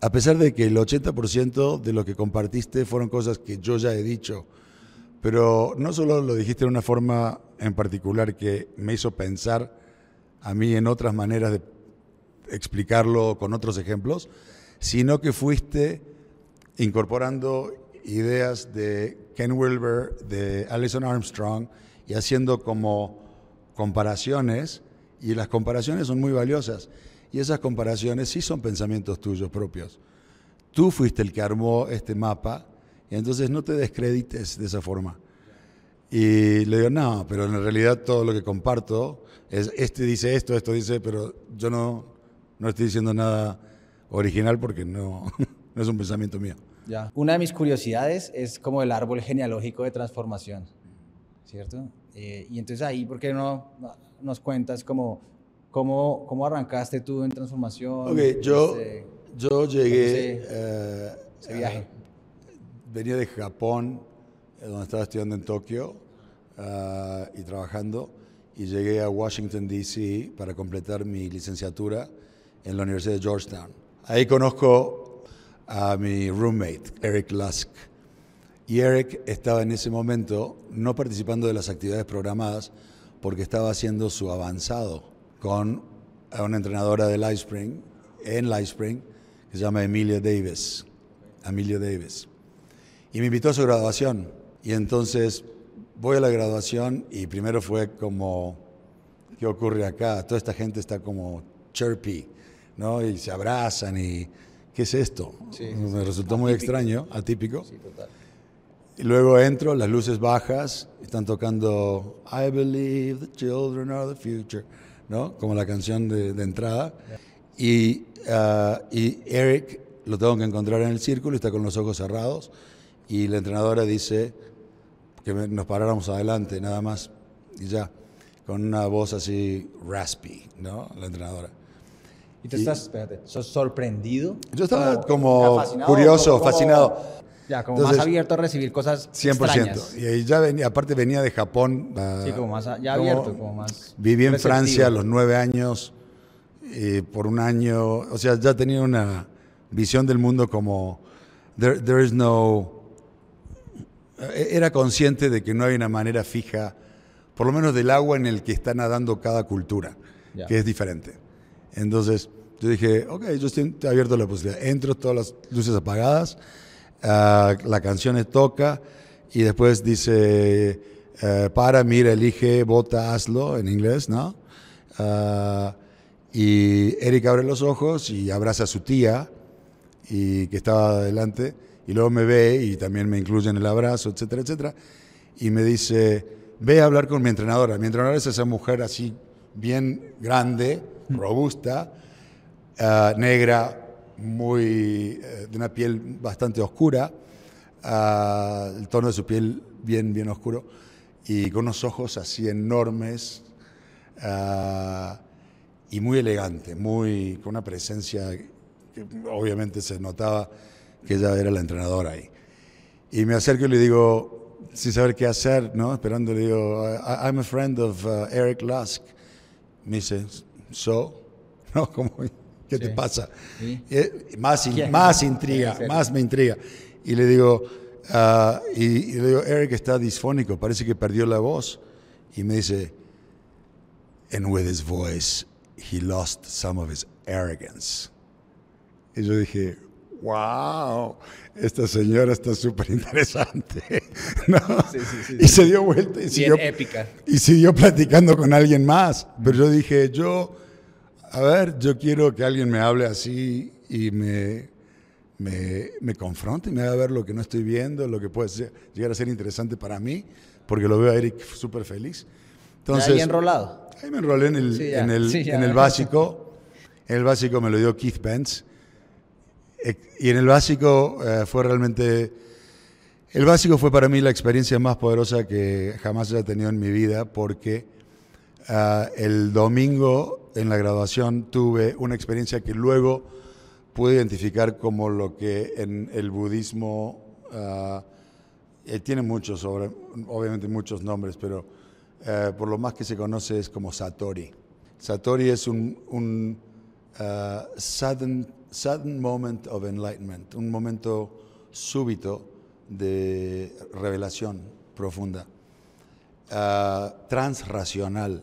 A 0.00 0.10
pesar 0.10 0.38
de 0.38 0.52
que 0.54 0.64
el 0.64 0.76
80% 0.76 1.80
de 1.80 1.92
lo 1.92 2.04
que 2.04 2.14
compartiste 2.14 2.84
fueron 2.84 3.08
cosas 3.08 3.38
que 3.38 3.58
yo 3.58 3.76
ya 3.76 3.92
he 3.94 4.02
dicho, 4.02 4.46
pero 5.20 5.74
no 5.78 5.92
solo 5.92 6.20
lo 6.22 6.34
dijiste 6.34 6.64
de 6.64 6.68
una 6.70 6.82
forma 6.82 7.40
en 7.58 7.74
particular 7.74 8.34
que 8.36 8.68
me 8.76 8.94
hizo 8.94 9.12
pensar 9.12 9.78
a 10.42 10.54
mí 10.54 10.74
en 10.74 10.86
otras 10.86 11.14
maneras 11.14 11.52
de 11.52 11.62
explicarlo 12.50 13.38
con 13.38 13.54
otros 13.54 13.78
ejemplos, 13.78 14.28
sino 14.78 15.20
que 15.20 15.32
fuiste 15.32 16.02
incorporando 16.76 17.72
ideas 18.04 18.74
de 18.74 19.18
Ken 19.36 19.52
Wilber, 19.52 20.16
de 20.28 20.66
Alison 20.68 21.04
Armstrong 21.04 21.68
y 22.06 22.14
haciendo 22.14 22.62
como 22.62 23.22
comparaciones, 23.74 24.82
y 25.20 25.34
las 25.34 25.48
comparaciones 25.48 26.08
son 26.08 26.20
muy 26.20 26.32
valiosas, 26.32 26.88
y 27.30 27.38
esas 27.38 27.60
comparaciones 27.60 28.28
sí 28.28 28.42
son 28.42 28.60
pensamientos 28.60 29.20
tuyos 29.20 29.50
propios. 29.50 30.00
Tú 30.72 30.90
fuiste 30.90 31.22
el 31.22 31.32
que 31.32 31.40
armó 31.40 31.86
este 31.88 32.14
mapa, 32.14 32.66
y 33.08 33.14
entonces 33.14 33.48
no 33.50 33.62
te 33.62 33.72
descredites 33.74 34.58
de 34.58 34.66
esa 34.66 34.82
forma. 34.82 35.18
Y 36.12 36.66
le 36.66 36.76
digo, 36.76 36.90
no, 36.90 37.24
pero 37.26 37.46
en 37.46 37.52
realidad 37.62 37.98
todo 38.04 38.22
lo 38.24 38.32
que 38.34 38.42
comparto 38.42 39.24
es, 39.50 39.72
este 39.76 40.02
dice 40.04 40.34
esto, 40.34 40.54
esto 40.54 40.72
dice, 40.72 41.00
pero 41.00 41.34
yo 41.56 41.70
no, 41.70 42.04
no 42.58 42.68
estoy 42.68 42.84
diciendo 42.86 43.14
nada 43.14 43.58
original 44.10 44.60
porque 44.60 44.84
no, 44.84 45.32
no 45.74 45.82
es 45.82 45.88
un 45.88 45.96
pensamiento 45.96 46.38
mío. 46.38 46.54
Ya. 46.86 47.10
Una 47.14 47.32
de 47.32 47.38
mis 47.38 47.52
curiosidades 47.52 48.30
es 48.34 48.58
como 48.58 48.82
el 48.82 48.92
árbol 48.92 49.22
genealógico 49.22 49.84
de 49.84 49.90
transformación, 49.90 50.66
¿cierto? 51.46 51.88
Eh, 52.14 52.46
y 52.50 52.58
entonces 52.58 52.86
ahí, 52.86 53.06
¿por 53.06 53.18
qué 53.18 53.32
no 53.32 53.72
no- 53.80 53.96
nos 54.20 54.38
cuentas 54.38 54.84
como 54.84 55.32
¿Cómo, 55.70 56.26
¿Cómo 56.28 56.44
arrancaste 56.44 57.00
tú 57.00 57.24
en 57.24 57.30
transformación? 57.30 58.08
Ok, 58.12 58.18
yo, 58.42 58.76
Este, 58.76 59.06
yo 59.38 59.66
llegué... 59.66 60.34
ese- 60.34 60.46
eh, 60.50 61.12
ese 61.40 61.54
viaje. 61.54 61.78
eh, 61.78 61.86
venía 62.92 63.16
de 63.16 63.24
Japón, 63.24 64.02
eh, 64.60 64.66
donde 64.66 64.82
estaba 64.82 65.04
estudiando 65.04 65.34
en 65.34 65.42
Tokio 65.42 65.96
ah, 66.62 67.28
y 67.34 67.42
trabajando, 67.42 68.10
y 68.56 68.66
llegué 68.66 69.00
a 69.00 69.08
Washington, 69.08 69.66
D.C. 69.66 70.32
para 70.36 70.54
completar 70.54 71.04
mi 71.04 71.28
licenciatura 71.28 72.08
en 72.64 72.76
la 72.76 72.84
Universidad 72.84 73.14
de 73.14 73.20
Georgetown. 73.20 73.70
Ahí 74.04 74.26
conozco 74.26 75.24
a 75.66 75.96
mi 75.96 76.30
roommate, 76.30 76.92
Eric 77.02 77.32
Lusk. 77.32 77.68
Y 78.66 78.80
Eric 78.80 79.20
estaba 79.26 79.62
en 79.62 79.72
ese 79.72 79.90
momento 79.90 80.56
no 80.70 80.94
participando 80.94 81.46
de 81.46 81.54
las 81.54 81.68
actividades 81.68 82.04
programadas 82.04 82.72
porque 83.20 83.42
estaba 83.42 83.70
haciendo 83.70 84.08
su 84.10 84.30
avanzado 84.30 85.02
con 85.40 85.82
una 86.38 86.56
entrenadora 86.56 87.06
de 87.08 87.18
Live 87.18 87.34
Spring, 87.34 87.80
en 88.24 88.48
Live 88.48 88.62
Spring, 88.62 89.00
que 89.50 89.58
se 89.58 89.62
llama 89.62 89.82
Emilia 89.82 90.20
Davis. 90.20 90.86
Amelia 91.44 91.78
Davis. 91.78 92.28
Y 93.12 93.20
me 93.20 93.26
invitó 93.26 93.50
a 93.50 93.52
su 93.52 93.62
graduación. 93.62 94.32
Y 94.62 94.72
entonces 94.72 95.44
voy 96.02 96.16
a 96.16 96.20
la 96.20 96.30
graduación 96.30 97.06
y 97.12 97.28
primero 97.28 97.62
fue 97.62 97.92
como, 97.92 98.58
¿qué 99.38 99.46
ocurre 99.46 99.86
acá? 99.86 100.26
Toda 100.26 100.36
esta 100.36 100.52
gente 100.52 100.80
está 100.80 100.98
como 100.98 101.44
chirpy, 101.72 102.26
¿no? 102.76 103.00
Y 103.00 103.16
se 103.18 103.30
abrazan 103.30 103.96
y, 103.96 104.28
¿qué 104.74 104.82
es 104.82 104.94
esto? 104.94 105.32
Sí, 105.52 105.66
me 105.76 106.02
resultó 106.02 106.36
muy 106.36 106.52
extraño, 106.52 107.06
atípico. 107.12 107.62
Sí, 107.64 107.76
total. 107.76 108.08
Y 108.98 109.04
luego 109.04 109.38
entro, 109.38 109.76
las 109.76 109.88
luces 109.88 110.18
bajas, 110.18 110.88
están 111.00 111.24
tocando 111.24 112.20
I 112.32 112.50
believe 112.50 113.24
the 113.24 113.32
children 113.36 113.92
are 113.92 114.12
the 114.12 114.16
future, 114.16 114.64
¿no? 115.08 115.38
Como 115.38 115.54
la 115.54 115.66
canción 115.66 116.08
de, 116.08 116.32
de 116.32 116.42
entrada. 116.42 116.92
Y, 117.56 118.06
ah, 118.28 118.82
y 118.90 119.20
Eric 119.24 119.78
lo 120.06 120.18
tengo 120.18 120.36
que 120.36 120.42
encontrar 120.42 120.82
en 120.82 120.88
el 120.88 120.98
círculo, 120.98 121.36
está 121.36 121.52
con 121.52 121.62
los 121.62 121.76
ojos 121.76 121.96
cerrados. 121.98 122.50
Y 123.08 123.28
la 123.28 123.38
entrenadora 123.38 123.84
dice 123.84 124.34
que 125.24 125.32
nos 125.34 125.66
paráramos 125.66 126.08
adelante, 126.08 126.60
nada 126.60 126.80
más. 126.82 127.10
Y 127.58 127.66
ya, 127.66 127.90
con 128.46 128.64
una 128.64 128.86
voz 128.86 129.12
así 129.12 129.70
raspy, 129.86 130.48
¿no? 130.58 130.88
La 130.98 131.06
entrenadora. 131.06 131.48
¿Y 132.44 132.48
tú 132.48 132.56
estás, 132.56 132.82
espérate, 132.82 133.20
sos 133.24 133.46
sorprendido? 133.46 134.36
Yo 134.52 134.64
estaba 134.64 134.94
¿O 134.94 135.06
como 135.06 135.56
fascinado? 135.56 135.86
curioso, 135.92 136.32
¿Como- 136.38 136.44
fascinado. 136.50 137.22
Ya, 137.48 137.62
como 137.64 137.78
Entonces, 137.78 137.98
más 137.98 138.06
abierto 138.06 138.34
a 138.34 138.36
recibir 138.38 138.72
cosas 138.72 139.10
100%. 139.12 139.34
extrañas. 139.70 139.94
Y 139.96 140.06
ahí 140.06 140.24
ya 140.24 140.40
venía, 140.40 140.66
aparte 140.68 140.94
venía 140.94 141.20
de 141.22 141.30
Japón. 141.30 141.92
ah, 141.96 142.22
Sí, 142.24 142.32
como 142.32 142.48
más 142.48 142.64
ya 142.64 142.74
como- 142.76 142.90
abierto, 143.10 143.36
como 143.36 143.54
más 143.54 143.94
Viví 143.98 144.26
en 144.26 144.32
receptivo. 144.32 144.54
Francia 144.54 144.86
a 144.86 144.90
los 144.90 145.04
nueve 145.04 145.36
años, 145.36 145.92
eh, 146.72 147.02
por 147.12 147.26
un 147.26 147.38
año, 147.40 147.84
o 147.98 148.16
sea, 148.18 148.38
ya 148.40 148.54
tenía 148.54 148.80
una 148.80 149.26
visión 149.70 150.06
del 150.06 150.18
mundo 150.18 150.48
como, 150.48 151.00
there, 151.58 151.78
there 151.80 152.02
is 152.02 152.12
no, 152.12 152.81
era 154.34 154.70
consciente 154.70 155.30
de 155.30 155.42
que 155.42 155.54
no 155.54 155.64
hay 155.64 155.74
una 155.74 155.88
manera 155.88 156.24
fija, 156.24 156.76
por 157.34 157.46
lo 157.46 157.52
menos 157.52 157.74
del 157.74 157.90
agua 157.90 158.16
en 158.16 158.26
el 158.26 158.42
que 158.42 158.52
está 158.52 158.74
nadando 158.74 159.20
cada 159.20 159.44
cultura, 159.44 159.96
que 160.48 160.58
es 160.58 160.64
diferente. 160.64 161.14
Entonces, 161.74 162.28
yo 162.60 162.68
dije, 162.68 163.06
ok, 163.08 163.30
yo 163.32 163.46
estoy 163.46 163.74
abierto 163.88 164.14
a 164.14 164.18
la 164.18 164.26
posibilidad. 164.26 164.62
Entro, 164.64 164.94
todas 164.94 165.16
las 165.16 165.34
luces 165.50 165.74
apagadas, 165.74 166.38
ah, 167.02 167.56
la 167.64 167.80
canción 167.80 168.22
toca 168.26 168.80
y 169.32 169.42
después 169.42 169.82
dice, 169.82 170.80
eh, 171.22 171.50
para, 171.54 171.82
mira, 171.84 172.12
elige, 172.12 172.62
vota, 172.64 173.14
hazlo, 173.14 173.58
en 173.58 173.68
inglés, 173.68 174.08
¿no? 174.08 174.36
Ah, 174.98 175.74
y 176.32 176.96
Eric 177.04 177.26
abre 177.26 177.42
los 177.42 177.62
ojos 177.62 178.10
y 178.10 178.30
abraza 178.30 178.64
a 178.64 178.66
su 178.66 178.80
tía, 178.80 179.30
y 180.08 180.46
que 180.48 180.56
estaba 180.56 180.90
adelante, 180.98 181.54
y 181.86 181.92
luego 181.92 182.10
me 182.10 182.24
ve 182.24 182.62
y 182.62 182.76
también 182.76 183.08
me 183.08 183.18
incluye 183.18 183.50
en 183.50 183.56
el 183.56 183.66
abrazo, 183.66 184.10
etcétera, 184.10 184.42
etcétera, 184.42 184.74
y 185.38 185.50
me 185.50 185.64
dice, 185.64 186.26
ve 186.60 186.80
a 186.80 186.84
hablar 186.84 187.08
con 187.08 187.22
mi 187.22 187.30
entrenadora. 187.30 187.78
Mi 187.78 187.86
entrenadora 187.86 188.16
es 188.16 188.26
esa 188.26 188.44
mujer 188.44 188.82
así, 188.82 189.14
bien 189.54 190.14
grande, 190.20 190.82
robusta, 191.08 191.92
ah, 192.78 193.14
negra, 193.16 193.78
muy, 194.18 195.20
eh, 195.22 195.46
de 195.50 195.56
una 195.56 195.72
piel 195.72 196.00
bastante 196.20 196.60
oscura, 196.60 197.12
ah, 197.82 198.70
el 198.76 198.88
tono 198.88 199.08
de 199.08 199.12
su 199.12 199.26
piel 199.26 199.62
bien, 199.82 200.12
bien 200.12 200.28
oscuro, 200.28 200.64
y 201.26 201.50
con 201.50 201.64
unos 201.64 201.82
ojos 201.84 202.16
así 202.16 202.48
enormes, 202.48 203.42
ah, 204.20 205.20
y 205.90 206.00
muy 206.00 206.18
elegante, 206.18 206.74
muy, 206.74 207.38
con 207.42 207.50
una 207.50 207.64
presencia 207.64 208.30
que 208.30 209.04
obviamente 209.30 209.80
se 209.82 209.98
notaba 209.98 210.48
que 211.06 211.14
ella 211.14 211.36
era 211.38 211.50
la 211.50 211.60
entrenadora 211.60 212.10
ahí. 212.12 212.28
Y 213.10 213.24
me 213.26 213.34
acerco 213.34 213.64
y 213.66 213.68
le 213.68 213.78
digo, 213.78 214.58
sin 214.72 214.92
saber 214.92 215.14
qué 215.14 215.26
hacer, 215.26 215.72
¿no? 215.74 215.92
Esperando, 215.92 216.32
le 216.32 216.40
digo, 216.40 216.84
"I- 216.88 217.26
I'm 217.28 217.38
a 217.38 217.42
friend 217.42 217.78
of 217.78 218.04
uh, 218.06 218.26
Eric 218.30 218.62
Lusk. 218.62 219.02
Me 219.84 219.96
dice, 219.96 220.24
¿so? 220.70 221.20
¿No? 221.74 221.90
Como, 221.90 222.12
¿Qué 222.68 222.78
te 222.78 222.86
Sí. 222.86 222.92
pasa? 222.94 223.28
Sí. 223.58 223.82
Eh, 223.90 224.34
más, 224.38 224.66
in- 224.66 224.90
más 224.90 225.22
intriga, 225.22 225.78
más 225.88 226.10
me 226.10 226.20
intriga. 226.20 226.56
Y 227.04 227.14
le 227.14 227.26
digo, 227.26 227.64
ah, 228.10 228.62
y, 228.74 228.84
y 228.84 229.12
le 229.14 229.26
digo, 229.28 229.42
Eric 229.42 229.72
está 229.72 229.98
disfónico, 229.98 230.58
parece 230.58 230.84
que 230.86 230.94
perdió 230.94 231.26
la 231.26 231.38
voz. 231.38 231.80
Y 232.34 232.44
me 232.44 232.54
dice, 232.56 232.94
and 234.32 234.46
with 234.46 234.64
his 234.66 234.82
voice, 234.82 235.44
he 235.76 236.00
lost 236.00 236.46
some 236.46 236.80
of 236.80 236.90
his 236.90 237.06
arrogance. 237.26 238.08
Y 239.14 239.22
yo 239.24 239.36
dije, 239.36 239.76
wow, 240.22 241.16
esta 241.56 241.86
señora 241.86 242.32
está 242.32 242.54
súper 242.54 242.90
interesante. 242.90 243.82
¿no? 244.46 244.58
Sí, 244.90 244.98
sí, 245.00 245.16
sí, 245.26 245.36
y 245.40 245.48
se 245.48 245.64
dio 245.66 245.82
vuelta 245.82 246.18
y 246.20 246.22
Bien 246.24 246.30
siguió, 246.30 246.54
épica. 246.58 247.06
y 247.26 247.38
siguió 247.38 247.74
platicando 247.74 248.36
con 248.36 248.52
alguien 248.52 248.86
más. 248.86 249.26
Pero 249.42 249.58
yo 249.58 249.70
dije, 249.70 250.10
yo, 250.10 250.56
a 251.32 251.40
ver, 251.40 251.78
yo 251.78 251.98
quiero 251.98 252.34
que 252.34 252.44
alguien 252.44 252.70
me 252.70 252.78
hable 252.78 253.04
así 253.06 253.72
y 253.88 254.10
me, 254.12 254.70
me, 255.38 255.90
me 256.00 256.14
confronte, 256.14 256.70
me 256.70 256.82
haga 256.82 256.94
ver 256.96 257.10
lo 257.10 257.24
que 257.24 257.34
no 257.34 257.40
estoy 257.42 257.62
viendo, 257.62 258.06
lo 258.06 258.20
que 258.20 258.28
puede 258.30 258.48
ser- 258.48 258.72
llegar 258.94 259.10
a 259.10 259.14
ser 259.14 259.28
interesante 259.28 259.76
para 259.76 259.98
mí, 260.00 260.24
porque 260.66 260.86
lo 260.88 260.98
veo 260.98 261.12
a 261.12 261.16
Eric 261.16 261.40
súper 261.42 261.84
feliz. 261.84 262.26
Entonces, 262.78 263.14
ahí 263.14 263.20
enrolado. 263.20 263.90
Ahí 264.02 264.10
me 264.10 264.18
enrolé 264.18 264.46
en 264.48 264.56
el, 264.56 264.76
Sí, 264.76 264.92
en 264.94 265.10
el, 265.10 265.30
sí, 265.30 265.38
en 265.50 265.62
el 265.62 265.72
básico. 265.72 266.54
En 267.08 267.16
el 267.18 267.24
básico 267.24 267.60
me 267.60 267.68
lo 267.70 267.76
dio 267.78 267.96
Keith 267.96 268.18
Pence. 268.18 268.64
Eh, 269.84 269.96
Y 270.20 270.30
en 270.30 270.36
el 270.36 270.46
básico 270.46 271.18
eh, 271.24 271.44
fue 271.46 271.64
realmente... 271.64 272.32
El 273.32 273.46
básico 273.46 273.78
fue 273.78 273.90
para 273.90 274.08
mí 274.10 274.20
la 274.20 274.28
experiencia 274.28 274.78
más 274.78 274.96
poderosa 274.96 275.46
que 275.48 275.94
jamás 276.02 276.30
haya 276.32 276.42
tenido 276.44 276.68
en 276.68 276.78
mi 276.78 276.90
vida 276.90 277.24
porque 277.24 277.86
ah, 278.68 279.08
el 279.16 279.54
domingo 279.54 280.50
en 280.54 280.68
la 280.68 280.76
graduación 280.76 281.44
tuve 281.50 281.96
una 281.98 282.14
experiencia 282.14 282.60
que 282.60 282.74
luego 282.74 283.24
pude 283.94 284.16
identificar 284.16 284.76
como 284.76 285.08
lo 285.08 285.34
que 285.38 285.72
en 285.78 286.10
el 286.12 286.30
budismo 286.30 287.24
ah, 287.52 288.04
eh, 288.84 289.00
tiene 289.00 289.22
muchos, 289.22 289.60
sobre- 289.60 289.90
obviamente 290.28 290.68
muchos 290.68 291.02
nombres, 291.02 291.38
pero 291.38 291.64
eh, 292.26 292.52
por 292.56 292.68
lo 292.68 292.76
más 292.76 292.92
que 292.92 293.04
se 293.04 293.16
conoce 293.16 293.58
es 293.58 293.70
como 293.70 293.92
Satori. 293.92 294.50
Satori 294.98 295.48
es 295.48 295.66
un, 295.66 295.98
un 296.08 296.58
ah, 297.18 297.66
sudden, 297.78 298.46
sudden 298.72 299.20
moment 299.20 299.66
of 299.68 299.84
enlightenment, 299.84 300.54
un 300.54 300.70
momento 300.70 301.30
súbito 301.70 302.42
de 302.88 303.72
revelación 303.92 304.62
profunda, 304.94 305.46
ah, 306.50 307.14
transracional. 307.28 308.42